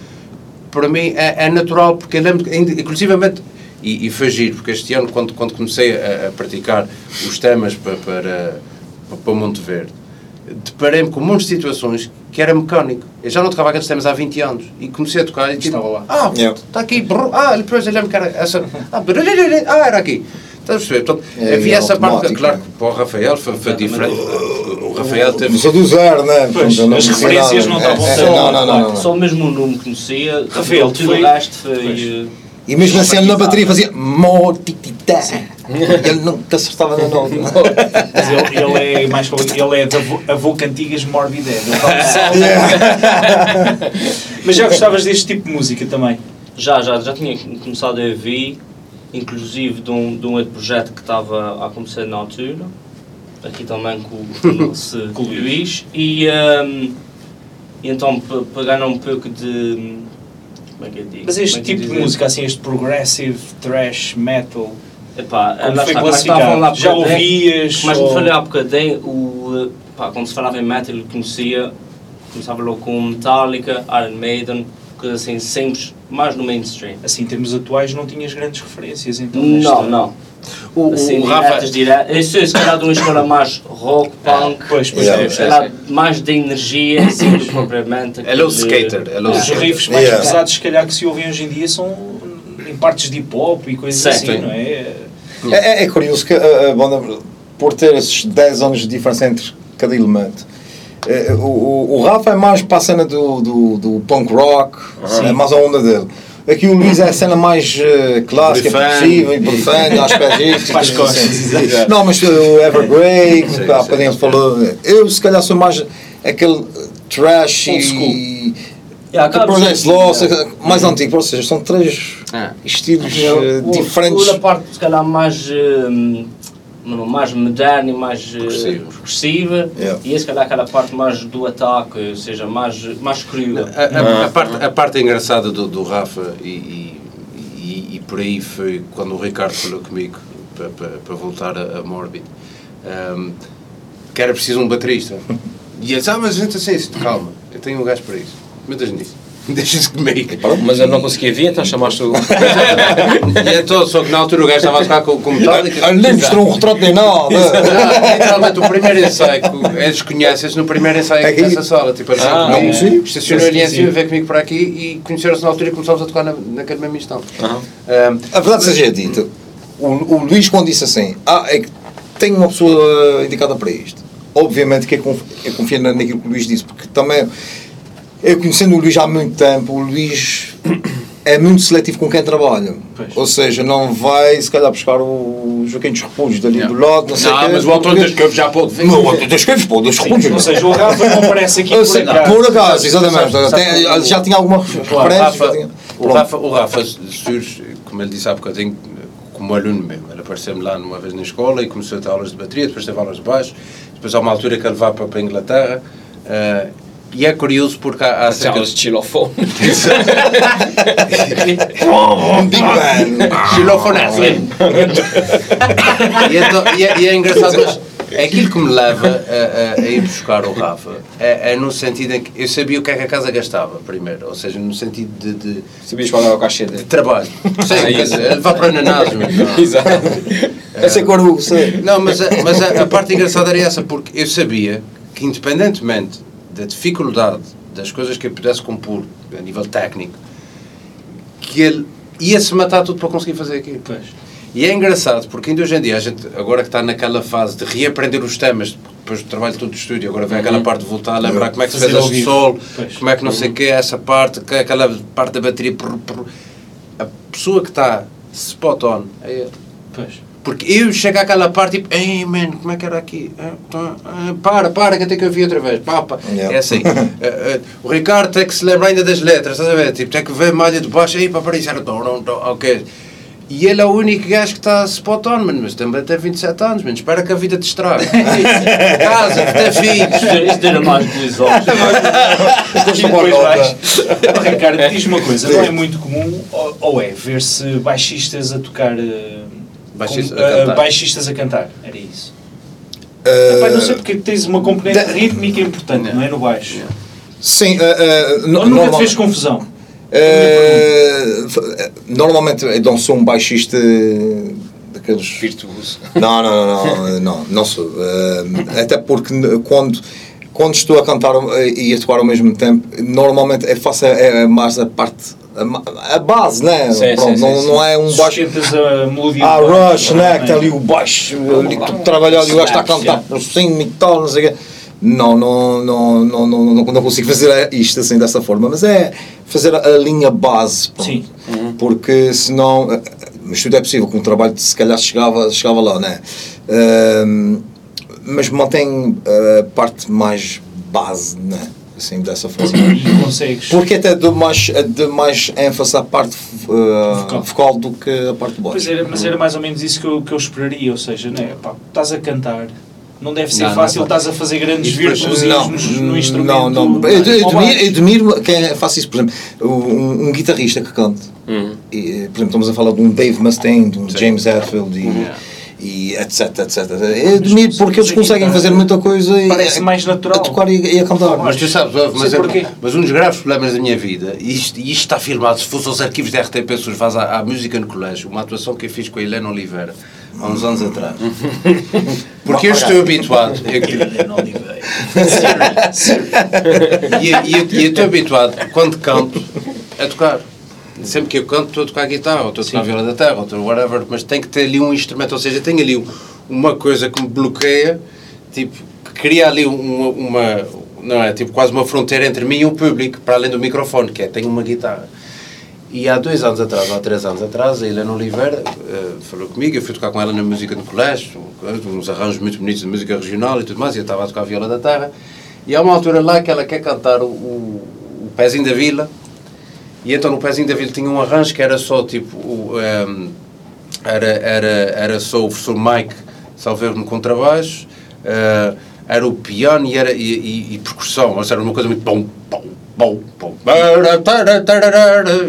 [0.71, 3.41] para mim é, é natural, porque eu lembro, inclusivamente,
[3.81, 6.87] e, e foi giro, porque este ano, quando, quando comecei a, a praticar
[7.25, 8.59] os temas para, para,
[9.23, 9.93] para Monte Verde,
[10.65, 13.01] deparei-me com muitas situações que era mecânico.
[13.23, 15.75] Eu já não tocava aqueles temas há 20 anos e comecei a tocar e tipo,
[15.75, 16.05] Estava lá.
[16.07, 19.23] ah, está aqui, brrr, ah, depois lembro que era essa, ah, brrr,
[19.65, 20.23] ah, era aqui.
[20.61, 21.03] Estás a perceber?
[21.03, 22.59] Portanto, É, havia é essa parte, claro é.
[22.59, 24.13] que para o Rafael foi, foi diferente.
[24.83, 25.47] O Rafael teve.
[25.47, 26.51] Começou do zero, né?
[26.53, 27.87] Pois, não as referências nada.
[27.95, 28.79] não estavam É, é, Não, não, não.
[28.89, 28.95] não.
[28.95, 32.27] Só mesmo o nome que conhecia, Rafael, o resto foi.
[32.27, 32.31] eh,
[32.67, 35.47] E mesmo assim na bateria fazia motitité.
[35.69, 37.35] Ele nunca acertava na nota.
[38.13, 39.29] Mas ele, ele é mais.
[39.31, 41.05] Ele é da avô cantigas.
[44.45, 46.17] Mas já gostavas deste tipo de música também?
[46.55, 48.57] Já, já, já tinha começado a ouvir,
[49.13, 52.65] inclusive de um, de um outro projeto que estava a acontecer na altura,
[53.43, 56.91] aqui também com, com o nosso com o Luís, e, ehm,
[57.83, 59.97] e então pe- pegaram um pouco de.
[60.77, 61.23] Como é que eu digo?
[61.25, 64.71] Mas este é tipo de música, assim, este progressive, thrash, metal,
[65.17, 66.75] Epá, como foi estavam lá classificado?
[66.75, 67.83] Já ouvias?
[67.83, 71.71] Mas ou- me falei há bocadinho, o, pá, quando se falava em metal, eu conhecia,
[72.31, 74.65] começava logo com Metallica, Iron Maiden,
[74.97, 76.95] coisas assim simples, mais no mainstream.
[77.03, 79.41] Assim, em termos atuais, não tinhas grandes referências, então.
[79.41, 80.13] Não, nesta- não.
[80.75, 81.47] O, Assim, o Rafa.
[81.49, 82.17] diretas, diretas.
[82.17, 85.23] Isso é se calhar de uma escola mais rock, punk, Pois, pois, Yeah.
[85.25, 88.19] é, se calhar mais de energia, assim, do propriamente.
[88.21, 89.01] Ele é o skater.
[89.07, 89.59] Ele é o Os skater.
[89.59, 90.23] riffs mais Yeah.
[90.23, 91.93] pesados, se calhar, que se ouvem hoje em dia são
[92.65, 94.09] em partes de hip hop e coisas Sim.
[94.09, 94.37] assim, Sim.
[94.41, 94.85] não é?
[95.51, 97.01] É, é- é curioso que a, a banda,
[97.57, 99.45] por ter esses 10 anos de diferença entre
[99.77, 100.45] cada elemento,
[101.07, 104.77] eh, o, o, o Rafa é mais para a cena do, do, do punk rock,
[105.23, 106.07] é mais a onda dele.
[106.49, 108.69] Aqui o Luís é a cena mais eh, clássica
[108.99, 111.87] possível, e profana, às pés Faz costas.
[111.89, 115.83] Não, mas eh, o Evergrey, há bocadinho falou, eu se calhar sou mais
[116.23, 118.36] aquele eh, trash e.
[119.13, 120.21] Yeah, por ser- Lost,
[120.61, 122.53] mais antigo, ou seja, são três Ah.
[122.65, 124.27] estilos O- eh, o- diferentes.
[124.27, 126.25] O da parte, se calhar, mais, hum,
[126.85, 129.69] mais moderna e mais eh, Progressiva.
[129.77, 129.99] Yeah.
[130.03, 133.69] e esse, se calhar, aquela parte mais do ataque, ou seja, mais, mais crua.
[133.75, 133.83] A,
[134.23, 137.01] a- a parte, a parte engraçada do, do Rafa, e, e,
[137.57, 140.17] e- e por aí foi quando o Ricardo falou comigo
[140.55, 142.23] para, para, para voltar a, a Morbid,
[142.85, 143.31] ahm,
[144.13, 145.17] que era preciso um baterista.
[145.79, 148.33] E ele disse: Ah, mas a gente assim, calma, eu tenho um gajo para isso.
[148.67, 149.15] Metas nisso.
[149.49, 150.29] Deixa-se comigo.
[150.65, 152.11] Mas eu não conseguia vir, então chamaste o.
[153.45, 155.85] E então, só que na altura o gajo estava a tocar com, com Metallica.
[155.85, 157.07] Ah, Nem mostrou um retrato nem nada.
[157.29, 161.63] Não, literalmente o primeiro ensaio que eles conhecem no primeiro ensaio É aqui que- nessa
[161.63, 163.01] sala, tipo, eles Ah, comigo, sim.
[163.03, 166.05] estacionou ali em cima, veio comigo para aqui e conheceram-se na altura e começámos a
[166.05, 167.23] tocar na, naquele mesmo instante.
[167.41, 167.61] Aham.
[167.87, 169.25] Ahm, A verdade seja dita,
[169.79, 171.69] o, o Luís quando disse assim, ah, é que
[172.19, 174.01] tenho uma pessoa indicada para isto,
[174.35, 177.27] obviamente que eu conf- eu confio na- naquilo que o Luís disse, porque também,
[178.23, 180.55] eu conhecendo o Luís há muito tempo, o Luís
[181.23, 182.75] é muito seletivo com quem trabalha.
[182.95, 183.15] Pois.
[183.15, 187.15] Ou seja, não vai se calhar buscar o Joaquim dos Repúdios dali do lado, não
[187.17, 188.85] sei não, quê, mas o Antônio das Campos já pode ver.
[188.85, 190.31] Não, o Antônio das Campos, pô, dos Repúdios.
[190.33, 192.33] Ou seja, o Rafa não aparece aqui Eu por sei, acaso.
[192.33, 193.31] por acaso, exatamente.
[193.31, 194.95] Sabe- sabe o- já tinha alguma referência.
[195.09, 196.07] já Rafa, tinha- o.
[196.13, 198.75] Rafa, o Rafa surge, como ele disse há bocadinho,
[199.33, 200.05] como aluno mesmo.
[200.11, 202.85] Ele apareceu-me lá numa vez na escola e começou a ter aulas de bateria, depois
[202.85, 203.53] teve aulas de baixo,
[203.93, 205.83] depois há uma altura que ele vai para, para a Inglaterra.
[206.25, 206.67] ah,
[207.13, 209.33] e é curioso porque há, há cerca Aquelas de xilofone.
[211.85, 213.29] Um Big Bang.
[213.55, 214.21] Xilofonese.
[216.31, 217.79] e, então, e, é, e é engraçado, mas
[218.11, 221.71] é aquilo que me leva a, a- a ir buscar o Rafa é, é no
[221.71, 224.57] sentido em que eu sabia o que é que a casa gastava, primeiro, ou seja,
[224.59, 226.83] no sentido de, de- Sabias qual era o cachê de dele?
[226.85, 227.27] trabalho.
[227.27, 229.57] Sim, Ah, vai para ananás, mas não.
[229.59, 229.89] Exato.
[230.75, 231.81] Essa é que eu sei.
[231.83, 234.81] Não, mas, a, mas a, a parte engraçada era essa, porque eu sabia
[235.15, 236.19] que, independentemente
[236.57, 237.43] da dificuldade
[237.75, 239.03] das coisas que eu pudesse compor
[239.37, 240.13] a nível técnico,
[241.39, 241.85] que ele
[242.19, 243.81] ia-se matar tudo para conseguir fazer aquilo.
[243.83, 244.01] Pois.
[244.55, 247.57] E é engraçado, porque ainda hoje em dia, a gente, agora que está naquela fase
[247.57, 250.87] de reaprender os temas, depois do trabalho todo do estúdio, agora vem aquela parte de
[250.89, 252.25] voltar a lembrar como é que se fez ao as vivo.
[252.25, 252.97] sol, Pois.
[252.97, 255.73] como é que não sei o que, essa parte, que- aquela parte da bateria.
[255.73, 256.23] prr, prr.
[256.97, 259.51] A pessoa que está spot on é ele.
[259.93, 260.13] Pois.
[260.47, 263.29] Porque eu chego àquela parte tipo, ei man, como é que era aqui?
[263.37, 265.81] Ah, tá, ah, para, para, que eu tenho que ouvir outra vez.
[265.81, 266.17] Pá, pá.
[266.31, 266.55] Yeah.
[266.55, 266.81] É assim.
[266.85, 269.91] Ah, ah, o Ricardo tem que se lembrar ainda das letras, estás a ver?
[269.91, 272.39] Tipo, tem que ver malha de baixo, aí para para isso era tom, tom, tom,
[272.45, 272.85] ok.
[273.49, 276.63] E ele é o único gajo que está spot on, mano, mas também tem 27
[276.63, 276.95] anos, mano.
[276.95, 278.05] Espera que a vida te estrague.
[279.03, 280.23] Casa, que tem filhos.
[280.53, 281.65] Isto era mais que os olhos.
[284.49, 288.97] Ricardo, diz-me uma coisa, não é muito comum, ou, ou é, ver-se baixistas a tocar.
[288.97, 289.46] eh,
[289.97, 290.75] Baixista- com- a eh, cantar.
[290.75, 292.33] baixistas a cantar, era isso.
[293.25, 296.29] Uh, Epá, não sei porque tens uma componente da- rítmica importante, não é?
[296.29, 296.81] No baixo.
[297.41, 299.57] Sim, uh, uh, no- Ou nunca te normal- fez confusão?
[299.57, 299.67] uh,
[302.07, 303.77] normalmente eu não sou um baixista
[304.93, 305.27] daqueles.
[305.39, 305.99] Virtuoso.
[306.15, 307.85] Não, não, não, não, não, não sou.
[307.85, 309.33] Uh, até porque
[309.65, 309.99] quando,
[310.53, 311.33] quando estou a cantar
[311.75, 315.35] e a tocar ao mesmo tempo, normalmente eu faço a, a, mais a parte.
[315.57, 316.91] A, a base, né?
[316.93, 318.41] Sim, Pronto, sim, não, sim, não é um baixo.
[318.45, 319.57] Sustentas a melodia Ah,
[319.91, 320.35] Rush, não né?
[320.35, 320.39] é?
[320.39, 323.41] Que tem ali o baixo, ali tudo trabalhado e o gajo está a cantar por
[323.41, 324.55] cima e tal, não sei o quê.
[325.01, 329.11] Não, não, não, não, não, não, não consigo fazer isto assim dessa forma, mas é
[329.45, 330.89] fazer a, linha base.
[330.91, 331.05] pronto.
[331.11, 331.25] Sim.
[331.77, 333.01] Porque senão, eh,
[333.43, 336.19] mas tudo é possível, com o trabalho se calhar chegava, chegava lá, né?
[336.69, 337.59] Ahm,
[338.25, 339.17] mas mantém
[339.59, 341.69] a parte mais base, né?
[341.97, 342.71] Assim, dessa forma.
[343.23, 343.69] Consegues.
[343.69, 346.37] Porque até dou mais, dou mais ênfase à parte
[346.69, 347.41] uh, Vocal.
[347.41, 347.77] vocal.
[347.79, 348.89] do que a parte de baixo.
[348.91, 351.55] era, mas era mais ou menos isso que eu, que eu esperaria, ou seja, né,
[351.61, 352.67] pá, estás a cantar,
[353.19, 356.47] não deve ser Não, não fácil, é estás a fazer grandes virtuosismos no, no instrumento.
[356.47, 357.09] Não, não.
[357.09, 361.21] Eu, eu, admiro, quem faz isso, por exemplo, um, um guitarrista que canta.
[361.47, 361.75] Uhum.
[361.91, 365.27] E, por exemplo, estamos a falar de um Dave Mustaine, de um James Hetfield e,
[365.87, 366.77] e etc, etc.
[367.23, 370.39] Eu admiro porque eles conseguem fazer muita coisa e Parece mais natural.
[370.39, 371.37] a tocar e, e a cantar.
[371.37, 372.37] Mas tu sabes, mas, é,
[372.81, 375.65] mas um dos graves problemas da minha vida, e isto, e isto está filmado, se
[375.65, 378.87] fosse aos arquivos da RTP, se faz à, à música no colégio, uma atuação que
[378.87, 379.93] eu fiz com a Helena Oliveira,
[380.39, 381.15] há uns anos atrás.
[382.43, 383.59] Porque eu estou habituado.
[383.65, 383.77] eu-
[387.21, 389.41] e, eu- e eu- e eu estou habituado, quando canto,
[389.99, 390.39] a tocar.
[391.03, 393.35] Sempre que eu canto, estou a tocar guitarra, ou estou a tocar viola da terra,
[393.37, 396.05] ou estou whatever, mas tem que ter ali um instrumento, ou seja, tem ali um-
[396.49, 397.99] uma coisa que me bloqueia,
[398.51, 398.75] tipo,
[399.05, 400.67] que cria ali uma, uma-
[401.03, 404.11] não é, tipo, quase uma fronteira entre mim e o público, para além do microfone,
[404.11, 405.07] que é, tenho uma guitarra.
[405.91, 409.77] E há dois anos atrás, ou três anos atrás, a Helena Oliveira eh, falou comigo,
[409.77, 411.39] eu fui tocar com ela na música no colégio,
[411.85, 414.41] uns arranjos muito bonitos de música regional e tudo mais, e eu estava a tocar
[414.41, 415.11] a viola da terra,
[415.65, 417.87] e há uma altura lá que ela quer cantar o, o,
[418.23, 419.09] o Pezinho da Vila,
[420.07, 423.27] e então no Pezinho da Vila tinha um arranjo que era só tipo, o, ehm,
[424.05, 426.15] era, era, era só o professor Mike
[426.55, 427.85] Salveiro no contrabaixo,
[428.23, 428.73] eh,
[429.05, 432.03] era o piano e, era, e, e, e percussão, ou seja, era uma coisa muito
[432.03, 432.63] bom, bom,
[432.95, 433.57] bom, bom.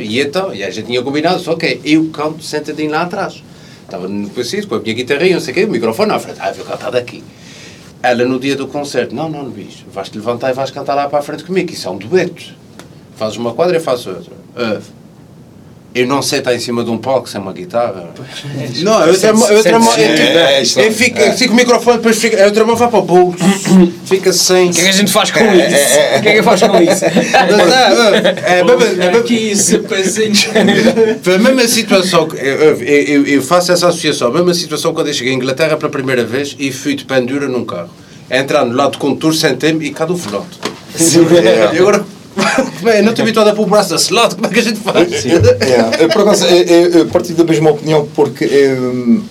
[0.00, 3.40] E então, e a gente tinha combinado, só que eu canto sentadinho lá atrás.
[3.84, 6.40] Estava no conhecido, com a minha guitarrinha, não sei o quê, o microfone à frente.
[6.40, 7.22] Ah, vou cantar daqui.
[8.02, 11.20] Ela no dia do concerto, não, não, Luís, vais-te levantar e vais cantar lá para
[11.20, 12.54] a frente comigo, isso é um dueto.
[13.18, 14.32] Fazes uma quadra e eu faço outra.
[14.56, 14.78] Ah,
[15.94, 18.10] eu não sei estar em cima de um palco sem uma guitarra.
[18.84, 21.56] Não, eu tramo, eu tramo, eu, É, é, eu, eu fico, eu fico com o
[21.56, 23.38] microfone, depois fica, eu tramo vai para o bolso,
[24.04, 24.68] fica sem.
[24.70, 26.18] O que é que a gente faz com isso?
[26.18, 27.04] O que é que faz com isso?
[27.04, 28.62] É, é, é,
[31.34, 35.14] a mesma situação, eu, eu, eu- eu faço essa associação, a mesma situação quando eu
[35.14, 37.88] cheguei à Inglaterra pela primeira vez e fui de pendura num carro.
[38.30, 40.60] Entrar no lado do condutor, sentei-me e cadê o volante?
[41.74, 42.17] E agora, é?
[43.02, 45.24] Não estou habituado a pôr o braço desse lado, como é que a gente faz?
[45.24, 45.96] Yeah.
[45.98, 49.22] Eu, por acaso, eu, partilho da mesma opinião porque eu,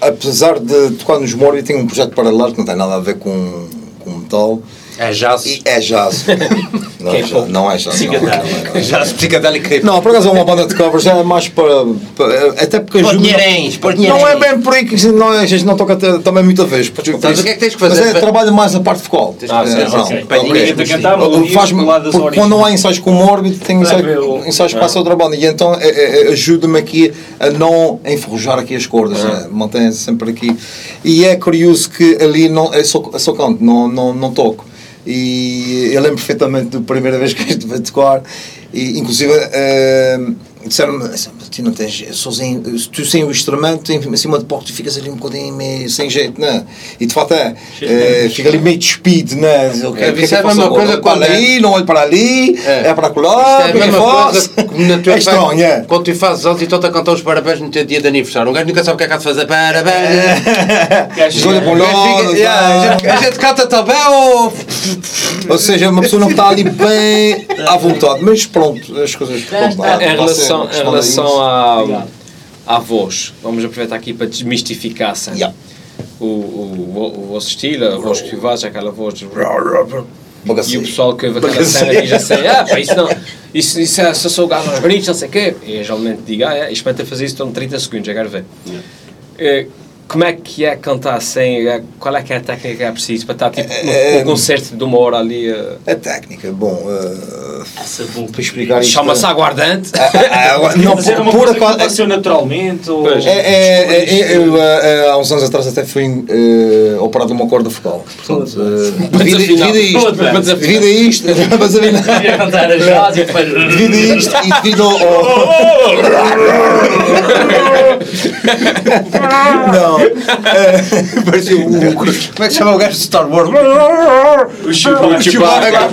[0.00, 3.18] apesar de tocar nos Mori, tenho um projeto paralelo que não tem nada a ver
[3.18, 3.68] com,
[4.00, 4.62] com metal.
[5.00, 5.46] É jazz.
[5.46, 6.26] E é jazz.
[7.00, 7.48] Não é jazz.
[7.48, 8.00] Não é jazz.
[8.02, 8.80] Não.
[8.82, 9.68] Jazz psicadélico.
[9.82, 11.86] Não, por acaso é uma banda de covers, é mais para.
[12.14, 13.16] para- até porque ajuda.
[13.16, 16.66] dinheirinhos, pôr Não é bem por aí que não, a gente não toca também muita
[16.66, 16.90] vez.
[16.90, 18.00] porque- Sabes o que é que tens que fazer?
[18.04, 19.34] Mas é, trabalha mais a parte vocal.
[19.48, 20.18] Ah, sim, É, sim, não, sim.
[20.22, 20.42] ok.
[20.42, 21.72] Ninguém te cantar, origens.
[22.34, 25.34] quando não há ensaios com o Morbid, tem ensaios, o- ensaios para essa outra banda.
[25.34, 29.24] E então é, é, é, ajuda-me aqui a não enferrujar aqui as cordas.
[29.24, 29.46] né?
[29.50, 30.54] Mantém sempre aqui.
[31.02, 34.66] E é curioso que ali não, é só, é só canto, não, não, não toco.
[35.06, 38.22] E eu lembro perfeitamente da primeira vez que estive a tocar,
[38.72, 40.18] e inclusive eh,
[40.64, 45.10] disseram-me: tu não tens, sozinho, tu sem o instrumento, em cima de tu ficas ali
[45.10, 46.64] um bocadinho meio sem jeito, não?
[46.98, 49.68] E de facto é, eh, fica ali meio despido, não é?
[49.68, 51.26] Dizer, ok, É, o que é que é a mesma coisa Olho para quando é-
[51.26, 52.88] ali, não olho para ali, É.
[52.88, 54.50] é, para lá, é o a é mesma coisa
[55.14, 55.84] É estranho, é.
[55.86, 58.50] Quando tu fazes alto e estão-te a cantar os parabéns no teu dia de aniversário.
[58.50, 59.46] Um gajo nunca sabe o que é que há de fazer.
[59.46, 61.46] Parabéns.
[61.46, 64.52] Olha para o O lado, a, gente, canta também ou...
[65.48, 69.42] ou seja, uma pessoa não está ali bem à vontade, mas pronto, as coisas.
[69.42, 69.76] Pronto,
[70.54, 72.06] Em relação, em a relação à,
[72.66, 75.40] à voz, vamos aproveitar aqui para desmistificar sempre.
[75.40, 75.56] Yeah.
[76.18, 79.26] O, o, o, o vosso estilo, a voz que faz, aquela voz de...
[80.68, 83.08] E o pessoal que ouve aquela cena diz assim, ah, pá, isso não,
[83.52, 85.54] isso, isso é, só sou o gajo aos gritos, não sei o quê.
[85.62, 88.44] E eu geralmente digo, ah, é, experimenta fazer isso em 30 segundos, já quero ver.
[89.38, 89.66] Eh,
[90.10, 92.90] como é que é cantar sem, eh, qual é que é a técnica que é
[92.90, 96.50] preciso para estar tipo É, num um concerto de uma hora ali, eh, A técnica,
[96.50, 98.26] bom, eh, Essa bom.
[98.26, 98.90] para explicar isto.
[98.92, 99.92] chama-se aguardante.
[99.96, 102.90] Ah, ah, agora- não, Mas era uma por coisa que aconteceu naturalmente?
[102.90, 103.08] Ou...
[103.08, 107.28] É, é, é, é, eu, eh, eh, há uns anos atrás até fui eh, operado
[107.32, 108.04] de uma corda focal.
[108.26, 111.54] Portanto, eh, devido, a isto, devido a isto, devido
[113.94, 114.98] a isto e devido ao-
[119.72, 119.99] não,
[121.24, 121.94] Parecia o...
[121.94, 123.50] Como é que se chama o gajo de Star Wars?
[124.64, 125.90] O Chewbacca.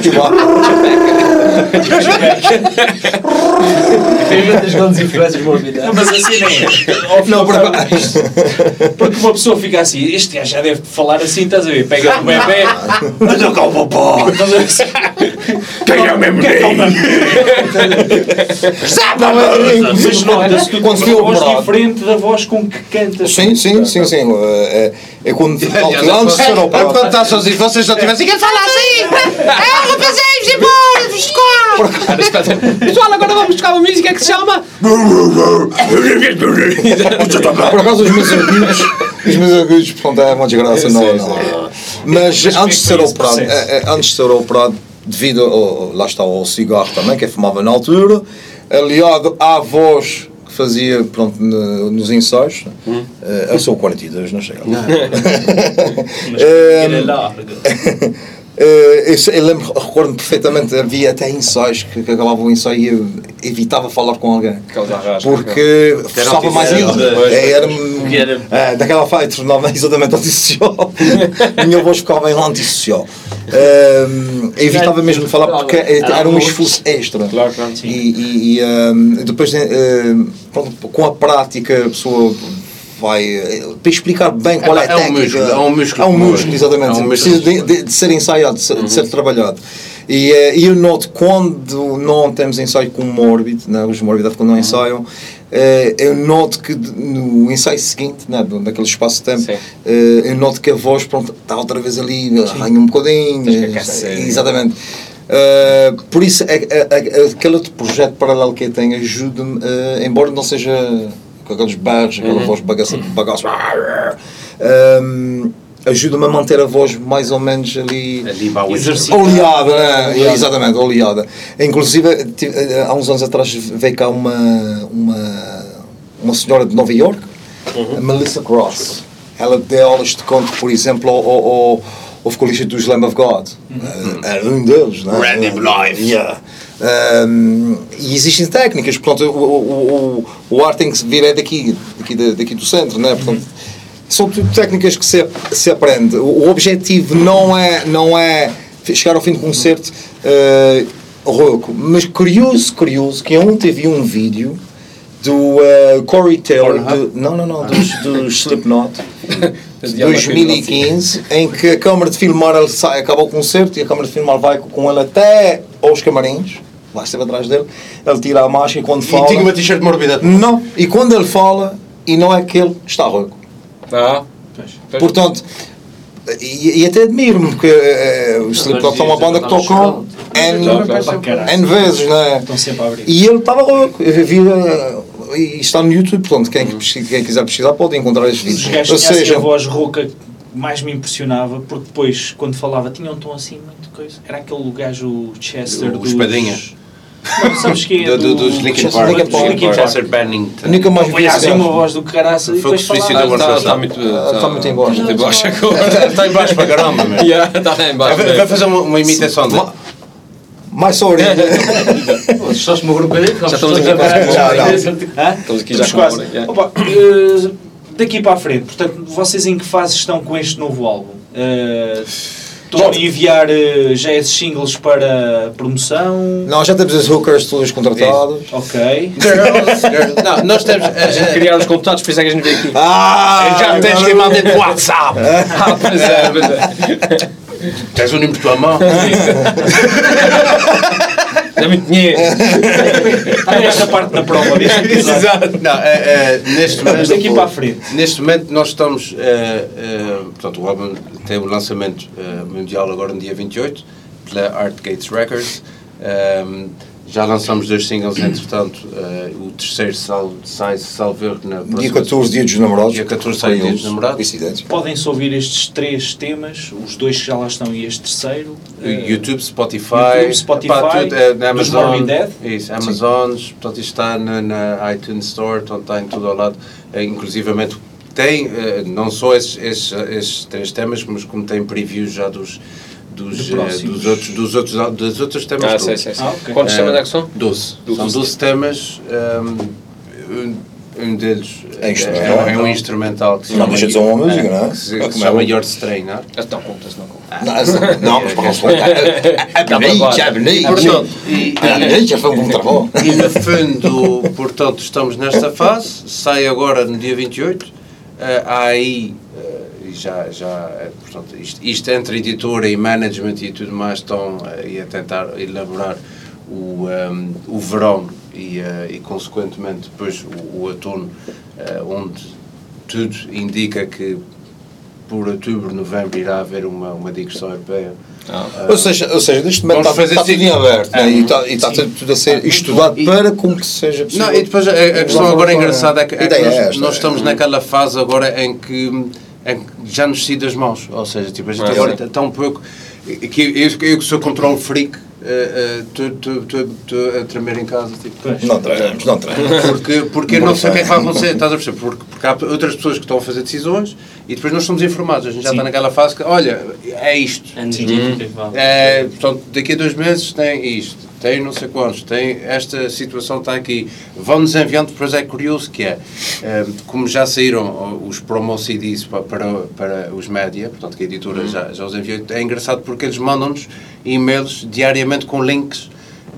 [4.30, 5.86] Tem muitas grandes influências morbidas.
[5.86, 6.68] Não, mas assim nem é.
[7.28, 8.24] Não, por Ao acaso.
[8.97, 11.88] Porque uma pessoa fica assim, este gajo já deve falar assim, estás a ver?
[11.88, 12.66] Pega o bebê,
[13.22, 14.68] anda cá o ver?
[15.86, 16.41] Pega o mesmo
[19.20, 23.32] Não, é, é, Mas nota-se tu quando uma voz diferente da voz com que cantas.
[23.32, 24.18] Sim, sim, sim, sim.
[24.32, 24.93] eh,
[25.26, 25.54] É, é quando.
[25.54, 27.06] Antes de ser É quando operado.
[27.08, 28.98] está sozinho, vocês não tivessem que falar assim.
[29.48, 32.78] É, rapazeiros, embora, buscar.
[32.80, 34.64] Pessoal, agora vamos buscar uma música que se chama...
[37.70, 38.82] Por acaso os meus amigos,
[39.26, 41.70] os meus amigos, portanto, é uma desgraça, não, não.
[42.06, 43.45] Mas antes de ser operado, é,
[43.78, 44.76] é, antes de ser operado,
[45.06, 48.22] devido ao, lá está ao cigarro também, que eu fumava na altura,
[48.70, 50.28] aliado à voz
[50.58, 52.66] fazia pronto, no- nos ensaios.
[52.88, 53.03] Hum.
[53.22, 54.62] Eh, eu sou 42, não chega.
[54.66, 57.41] Mas Eh, ele é largo.
[58.60, 62.80] Eh, eu, sei- eu lembro, recordo perfeitamente, havia até ensaios que, que acabava o ensaio
[62.80, 63.05] e eu
[63.43, 64.58] evitava falar com alguém.
[65.22, 67.03] Porque forçava mais ainda.
[67.30, 67.68] É, Era,
[68.12, 70.91] era- é, daquela fase tornava exatamente antissocial.
[71.68, 73.08] Minha voz ficava em lá antissocial.
[73.47, 77.28] Um, evitava mesmo de falar porque era um esforço extra.
[77.28, 77.72] Claro, claro.
[77.84, 82.36] E, e, e, um, depois, um, pronto, com a prática, a pessoa
[83.00, 85.22] vai eh, para explicar bem qual é, É a um técnica.
[85.24, 87.00] músculo, é um músculo É um músculo, exatamente.
[87.00, 87.64] É um Precisa músculo.
[87.66, 89.60] de, de- de ser ensaiado, de ser, de ser trabalhado.
[90.10, 94.50] E eh, eu noto quando não temos ensaio com o Morbid, né, os Morbid quando
[94.52, 95.06] não ensaiam,
[95.52, 99.52] eh, eu noto que no ensaio seguinte, né, naquele espaço de tempo,
[99.86, 103.43] eh, eu noto que a voz pronto, está outra vez ali, arranha um bocadinho.
[103.54, 104.18] Eh, aquecer.
[104.28, 104.76] Exatamente.
[105.30, 110.06] Eh, por isso, é, é, é, aquele outro projeto paralelo que eu tenho ajuda-me, eh,
[110.06, 110.72] embora não seja
[111.48, 113.45] com aqueles berros, aquela voz bagaça, bagaço,
[114.60, 115.52] ehm,
[115.86, 119.16] ajuda-me a manter a voz mais ou menos ali Ali vai o Exercício.
[119.16, 120.34] oleada, né?
[120.34, 121.26] exatamente, oleada.
[121.60, 122.10] Inclusive,
[122.41, 124.36] eh, há uns anos atrás veio cá uma,
[124.91, 125.66] uma,
[126.24, 127.20] uma senhora de Nova York,
[127.98, 129.04] a Melissa Cross.
[129.39, 131.84] Ela deu aulas de conto, por exemplo, ao, ao,
[132.28, 133.47] ao vocalista dos Lamb of God.
[133.71, 135.13] Eh, Era um deles, né?
[135.17, 136.01] Randy Blythe.
[136.03, 136.39] Yeah.
[137.25, 141.75] Um, e existem técnicas, portanto, o, o, o, o ar tem que vir é daqui,
[141.97, 143.15] daqui, da- daqui do centro, né?
[143.15, 143.41] Portanto,
[144.07, 146.17] são tudo técnicas que se, se aprende.
[146.17, 148.51] O, o objetivo não é, não é
[148.93, 149.91] chegar ao fim do concerto
[150.23, 150.88] uh,
[151.30, 154.57] rouco, mas curioso, curioso, que ontem vi um vídeo
[155.23, 158.91] do uh, Corey Taylor, do, não, não, não, dos, dos Slipknot,
[159.82, 163.86] de 2015, em que a câmara de filmar ele sai, acaba o concerto e a
[163.86, 166.55] câmara de filmar vai com ele até aos camarins,
[166.95, 167.65] lá esteve atrás dele,
[168.05, 169.28] ele tira a máscara e quando E fala.
[169.28, 170.19] tinha uma t-shirt morbida.
[170.21, 173.38] Não, e quando ele fala, e não é que ele está rouco.
[173.91, 174.23] Ah,
[174.99, 175.43] Portanto,
[176.41, 180.65] e, e até admiro-me, porque eh, os Slipknot são uma banda que tocam N,
[181.53, 182.39] N vezes, né?
[182.39, 183.03] Estão sempre a abrir.
[183.07, 184.01] E ele estava louco.
[184.01, 184.97] Eu vi, eh,
[185.36, 188.67] e está no YouTube, portanto, quem, pesquisa- quem quiser pesquisar pode encontrar estes Os vídeos.
[188.75, 190.15] gajos Ou tinham assim seja, a voz rouca que
[190.55, 194.17] mais me impressionava, porque depois, quando falava, tinha um tom assim, muito coisa.
[194.28, 196.09] Era aquele gajo Chester O dos...
[196.11, 196.57] Espadinha.
[197.43, 198.11] Não, sabes quem é?
[198.11, 199.17] Do, do, dos Linkin Chester Park.
[199.17, 199.49] Linkin Park.
[199.49, 199.80] Linkin Park.
[199.80, 200.67] Chester Bennington.
[200.69, 203.13] nunca mais vi esse assim uma voz do caraça e Foi o depois que se
[203.13, 203.57] falava.
[203.57, 205.01] Está, muito, em baixo.
[205.47, 207.03] Está em baixo para caramba,
[207.53, 208.17] Está em baixo.
[208.17, 209.61] Vai vai fazer uma, uma imitação dele.
[210.78, 211.43] Mais só a orelha.
[212.53, 213.36] Só se um bocadinho.
[213.39, 214.63] Já estamos aqui a quase hora.
[214.63, 215.36] Hã?
[215.39, 216.23] Estamos aqui já quase.
[216.47, 217.49] Opa, eh,
[217.97, 221.13] daqui para a frente, portanto, vocês em que fase estão com este novo álbum?
[221.34, 222.03] Eh,
[222.71, 226.45] Estão a enviar eh, já esses singles para promoção?
[226.47, 228.41] Não, já temos as hookers todas contratadas.
[228.51, 229.13] Ok.
[229.19, 230.15] Girls, girls.
[230.23, 230.86] Não, nós temos.
[230.86, 232.71] A gente criar os contatos, por isso é que a gente veio aqui.
[232.75, 233.55] Ah!
[233.59, 235.17] Já tens que mandar dentro do WhatsApp.
[235.59, 237.47] Ah, pois é, pois é.
[237.95, 238.80] Tens o número de tua mão.
[241.68, 242.20] Muito dinheiro.
[242.20, 244.58] Está esta parte na prova.
[244.64, 245.60] Exato.
[245.62, 246.99] Não, é, é, neste momento.
[246.99, 247.93] Mas daqui para a frente.
[247.93, 249.16] Neste momento nós estamos.
[249.18, 250.95] é, é, portanto, o álbum
[251.26, 253.84] tem o lançamento é, mundial agora no dia 28
[254.30, 255.62] pela Art Gates Records.
[257.10, 261.91] Já lançamos dois singles, entretanto, é, o terceiro sal, sai salvo erro na próxima Dia
[261.93, 262.93] 14, dia dos namorados.
[262.93, 264.36] Dia 14 sai Dia dos Namorados.
[264.68, 268.58] Podem-se ouvir estes três temas, os dois que já lá estão e este terceiro.
[268.84, 272.32] eh, YouTube, Spotify, YouTube, Spotify, pá, tudo, é, na dos Amazon, Death.
[272.43, 276.58] isso, Amazon, portanto isto está na, na iTunes Store, portanto está em tudo ao lado,
[276.91, 277.78] é, inclusivamente
[278.14, 282.60] tem eh, não só esses, esses, esses três temas, mas como tem previews já dos
[283.18, 283.95] dos, De eh, próximos.
[284.01, 285.84] dos outros dos outros dos outros temas Ah, todos.
[285.86, 286.26] sei, sei, sei.
[286.26, 286.53] Ah, ok.
[286.53, 287.30] Quantos Eh, temas é que são?
[287.36, 287.76] 12.
[287.86, 287.97] Doze.
[287.97, 289.01] São 12 temas.
[289.09, 290.55] Um, um,
[290.99, 294.49] um deles É é, é um instrumental que se Não deixa de ser uma música,
[294.49, 294.70] não é?
[294.72, 296.20] que se, É que se é chama o- Your Strain, não é?
[296.49, 298.01] Não contas, não contas.
[298.01, 298.88] Não, mas para não
[299.53, 300.68] É bonito, é bonito.
[300.68, 302.89] Portanto, e, É bonito, já foi um bom trabalho.
[303.05, 307.65] E no fundo, portanto, estamos nesta fase, sai agora no dia 28,
[308.20, 313.36] eh, há aí, eh, e já, já eh, portanto, isto, isto entre editora e management
[313.42, 315.98] e tudo mais estão eh, a tentar elaborar
[316.50, 321.10] o, ehm, o verão e, eh, e consequentemente depois o, o outono,
[321.58, 322.36] eh, onde
[322.88, 324.18] tudo indica que
[325.10, 327.94] por outubro, novembro irá haver uma, uma digressão europeia.
[328.68, 331.02] Ou seja, ou seja, neste momento está, fazer está tudo em aberto né?
[331.02, 334.28] Ah, e está, e está tudo a ser estudado E- para como que seja possível.
[334.28, 336.94] Não, e depois a, a questão agora engraçada é que, é que nós, é nós
[336.94, 336.98] é.
[336.98, 339.06] estamos naquela fase agora em que
[339.90, 340.88] já nos saída das mãos.
[340.92, 342.62] Ou seja, tipo, a gente Ah, agora está tão pouco.
[343.06, 347.94] Que eu, eu que sou control freak, Estou a tremer em casa.
[348.02, 348.30] Tipo.
[348.46, 349.72] Não treinamos, não treinamos.
[349.72, 351.80] Porque, porque eu não sei o que é que vai acontecer, estás a perceber?
[351.80, 355.28] Porque, porque há outras pessoas que estão a fazer decisões e depois nós somos informados.
[355.28, 355.56] A gente já Sim.
[355.56, 357.58] está naquela fase que, olha, é isto.
[357.58, 358.58] É dica que vale.
[358.58, 363.39] É, portanto, daqui a dois meses tem isto, tem não sei quantos, tem esta situação
[363.39, 363.88] está aqui.
[364.15, 365.97] Vão-nos enviando, depois é curioso que é,
[366.43, 369.45] eh, como já saíram os promo CDs pa- para,
[369.76, 371.47] para os média, portanto que a editora Uhum.
[371.47, 373.68] já, já os enviou, é engraçado porque eles mandam-nos
[374.05, 375.89] e-mails diariamente com links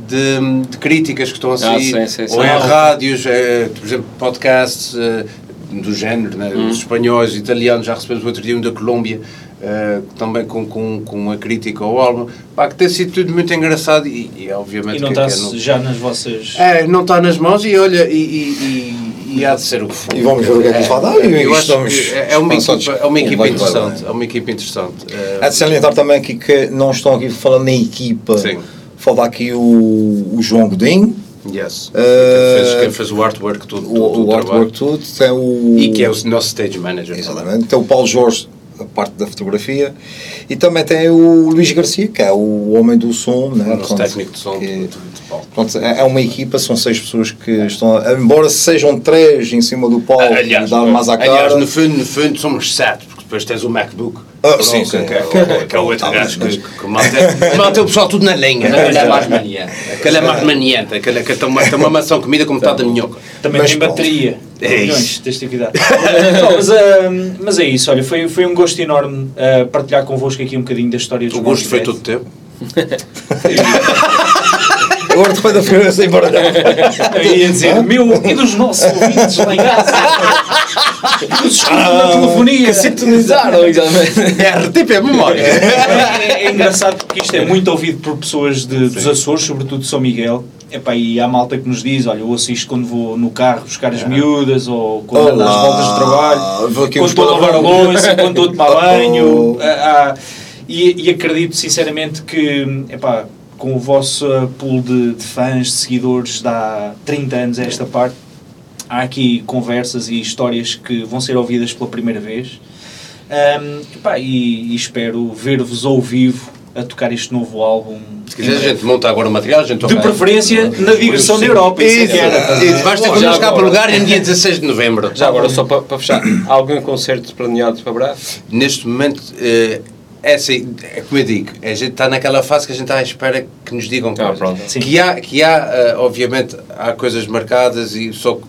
[0.08, 2.48] de, de críticas que estão a Ah, sair, sim, sim, ou sim.
[2.48, 5.26] em rádios, eh, por exemplo, podcasts eh,
[5.72, 6.50] do género, né?
[6.56, 6.70] Uhum.
[6.70, 9.22] os espanhóis, italianos, já recebemos outro dia um da Colômbia,
[9.62, 13.54] eh, também com, com, com uma crítica ao álbum, pá, que tem sido tudo muito
[13.54, 16.56] engraçado e, e obviamente E não está é no- já nas vossas.
[16.58, 19.88] é, não está nas mãos e olha, e, e, e, e há de ser o
[19.88, 20.16] que for.
[20.16, 21.26] E vamos ver o que é que isso vai dar.
[21.26, 24.06] E Eu acho estamos que é, é uma esperançados equipa, é uma equipa interessante.
[24.06, 24.94] É uma equipa interessante.
[25.12, 28.38] Eh, Há de salientar também aqui que não estão aqui falando na equipa.
[28.38, 28.58] Sim.
[28.98, 31.16] Falta aqui o, o João Godinho,
[31.54, 31.90] yes.
[31.94, 34.38] Eh, quem, fez, quem fez o artwork todo, o, o o trabalho.
[34.64, 35.00] artwork tudo.
[35.18, 37.16] Tem o, E que é o nosso stage manager.
[37.16, 37.20] também.
[37.44, 37.66] Exatamente.
[37.68, 38.50] Tem o Paulo Jorge,
[38.80, 39.94] a parte da fotografia.
[40.50, 43.50] E também tem o Luís Garcia, que é o homem do som.
[43.50, 43.66] Né?
[43.66, 44.60] O nosso Portanto, técnico de som.
[44.60, 44.90] que-.
[45.54, 49.90] Pronto, é é uma equipa, são seis pessoas que estão, embora sejam três em cima
[49.90, 51.32] do palco Aliás, dar mais à cara.
[51.32, 54.20] aliás, no fundo, no fundo somos sete, porque depois tens o MacBook.
[54.42, 55.04] Ah, sim, sim.
[55.06, 56.86] Que, é- que é- que é o outro gajo que, que
[57.82, 58.68] o pessoal tudo na linha.
[58.68, 59.74] Aquele é mais maniante.
[59.94, 60.96] Aquele é mais maniante.
[60.96, 63.18] Aquele, aquele tem, uma, tem uma maçã comida com metade da minhoca.
[63.42, 64.38] Também Mas tem bateria.
[64.62, 65.58] É Milhões, de.
[66.42, 66.70] Não, mas,
[67.42, 70.90] mas é isso, olha, foi, foi um gosto enorme ah, partilhar convosco aqui um bocadinho
[70.92, 72.22] da história dos O gosto foi todo Death.
[72.22, 72.26] tempo.
[75.12, 76.44] Agora depois da feira sem baralhar.
[77.16, 79.92] Eu ia dizer, meu, e dos nossos ouvintes lá em casa?
[81.28, 82.74] Da telefonia.
[82.74, 84.20] Sintonizaram, exatamente.
[84.42, 85.42] É, RTP memória.
[85.42, 89.88] É, é engraçado porque isto é muito ouvido por pessoas de- dos Açores, sobretudo de
[89.88, 90.44] São Miguel.
[90.72, 93.62] Epá, e há malta que nos diz, olha, eu ouço isto quando vou no carro
[93.62, 97.56] buscar as miúdas, ou quando ando às voltas de trabalho, vou quando estou a lavar
[97.56, 99.58] a louça, quando estou a tomar banho.
[99.58, 99.60] Oh.
[99.62, 100.20] ah, ah,
[100.68, 103.26] e, e acredito sinceramente que, epá,
[103.58, 104.28] com o vosso
[104.60, 108.16] pool de, de fãs, de seguidores de há 30 anos a esta parte,
[108.90, 112.60] há aqui conversas e histórias que vão ser ouvidas pela primeira vez.
[113.30, 118.00] Ahm, epá, e, e espero ver-vos ao vivo a tocar este novo álbum.
[118.28, 121.46] Se quiser, a gente monta agora o material, a gente De preferência na digressão da
[121.46, 121.84] Europa.
[121.84, 122.66] Isso é que.
[122.66, 123.54] Isso, ter Já connosco cá agora.
[123.54, 125.12] para lugar no dia 16 de novembro.
[125.14, 128.20] Já agora, só para, para fechar, há algum concerto planeado para breve?
[128.52, 129.22] Neste momento,
[130.22, 132.98] é assim, é como eu digo, a gente está naquela fase que a gente está
[132.98, 134.74] à espera que nos digam Ah, coisas.
[134.74, 138.44] Que há, que há eh, obviamente, há coisas marcadas e só que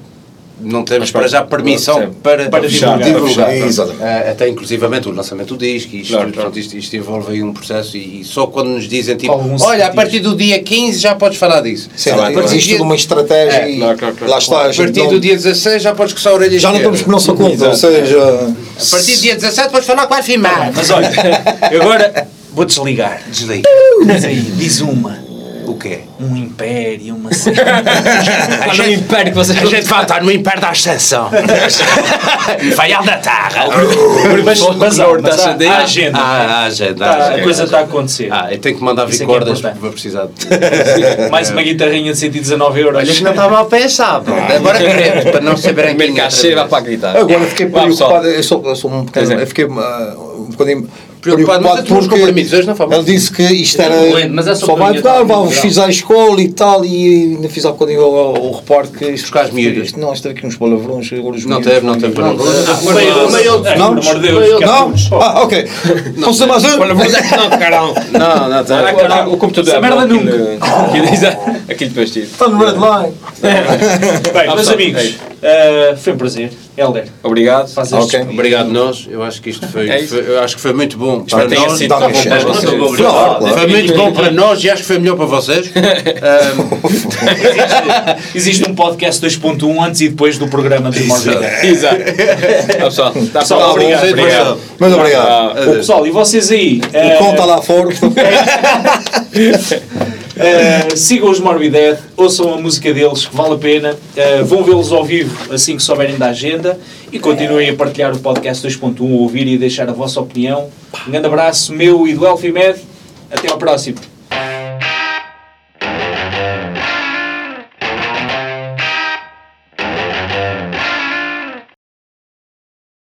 [0.63, 2.99] não temos Mas para pronto, já permissão para, Para divulgar.
[3.03, 3.47] divulgar.
[3.47, 3.57] Para.
[3.57, 4.03] Exatamente.
[4.03, 6.53] Eh, até inclusivamente o lançamento do disco, isto, Claro, claro.
[6.59, 9.33] isto, isto envolve aí um processo e, e só quando nos dizem tipo,
[9.63, 11.89] olha, a partir do dia 15 já podes falar disso.
[11.97, 14.31] Sim, a partir existe uma estratégia É, e claro, claro, claro.
[14.33, 14.57] lá está.
[14.57, 17.03] a a partir não- do dia 16 já podes coçar a orelha já não estamos
[17.03, 18.19] por nossa conta, ou seja...
[18.19, 20.49] A partir do dia 17 podes falar com a FIMA.
[20.49, 21.11] bem, Mas olha,
[21.81, 23.23] agora vou desligar.
[23.31, 23.69] Desliga.
[24.07, 25.30] Mas aí, diz uma.
[25.71, 26.01] O quê?
[26.19, 27.31] Um império, uma
[28.69, 31.31] Olha o império que vocês A gente vai estar no Império da Ascensão.
[32.75, 33.67] Faial da Terra.
[34.45, 36.19] Mas, mas, há- mas há, Taxa há agenda.
[36.19, 36.95] Ah, a gente.
[36.95, 38.29] Tá, a coisa está a acontecer.
[38.33, 41.31] Ah, eu tenho que mandar Isso vir é é cordas porque vou precisar de.
[41.31, 42.99] Mais uma guitarrinha de 119 euros.
[42.99, 44.33] Olha que não está mal pensado.
[44.35, 47.17] Agora queremos, para não saberem Primeiro cachê vai para a gritar.
[47.17, 50.89] Agora fiquei preocupado, eu sou, eu sou um bocadinho, eu fiquei ah, um bocadinho
[51.21, 52.99] Preocupado, mas eu tenho uns compromissos, hoje não mal.
[52.99, 56.49] ele disse que isto era, mas é só vai dar, estou fiz a escola e
[56.49, 59.87] tal, e ainda fiz há bocadinho o, o repórter que isto, Buscar as miúdas.
[59.89, 61.11] isto- não, isto teve aqui uns palavrões,
[61.45, 62.67] Não miúdos- teve, não teve palavrões.
[62.67, 62.75] Não,
[63.79, 63.95] Não?
[63.97, 64.61] por amor de Deus.
[65.11, 65.21] Não?
[65.21, 65.69] Ah, ok.
[66.17, 66.79] Vamos ser mais um?
[66.79, 67.95] Não, carão.
[68.13, 69.13] Não, não.
[69.13, 71.60] Ah, O computador Essa é merda nunca.
[71.71, 72.27] Aquilo- Aquilo depois tiro.
[72.27, 73.15] Está no red line.
[73.41, 73.53] Bem,
[74.47, 76.51] meus pessoal, amigos, eh, foi um prazer.
[76.77, 77.69] Helder, Obrigado.
[77.69, 78.21] faz Ok.
[78.21, 80.97] este Obrigado nós, eu acho que isto foi, É foi- eu acho que foi muito
[80.97, 81.73] bom para nós.
[81.79, 82.45] sido bom para vocês.
[82.97, 83.49] Claro, Claro.
[83.59, 85.71] Foi muito bom para nós e acho que foi melhor para vocês.
[88.35, 91.65] Existe um podcast 2.1 antes e depois do programa de Death.
[91.65, 91.97] Exato.
[92.01, 93.71] Ah, pessoal, está Pessoal, bom.
[93.73, 94.09] obrigado.
[94.09, 94.59] Obrigado.
[94.79, 95.29] Muito obrigado.
[95.29, 96.81] Ah, pessoal, e vocês aí?
[96.93, 97.89] eh, O cão está lá fora,
[100.41, 103.93] Uh, sigam os Morbid Death, ouçam a música deles, que vale a pena.
[103.93, 106.81] Uh, vão vê-los ao vivo assim que souberem da agenda
[107.13, 110.71] e continuem a partilhar o podcast 2.1, a ouvir e deixar a vossa opinião.
[111.07, 112.81] Um grande abraço meu e do Elfimed.
[113.31, 114.10] Até ao próximo.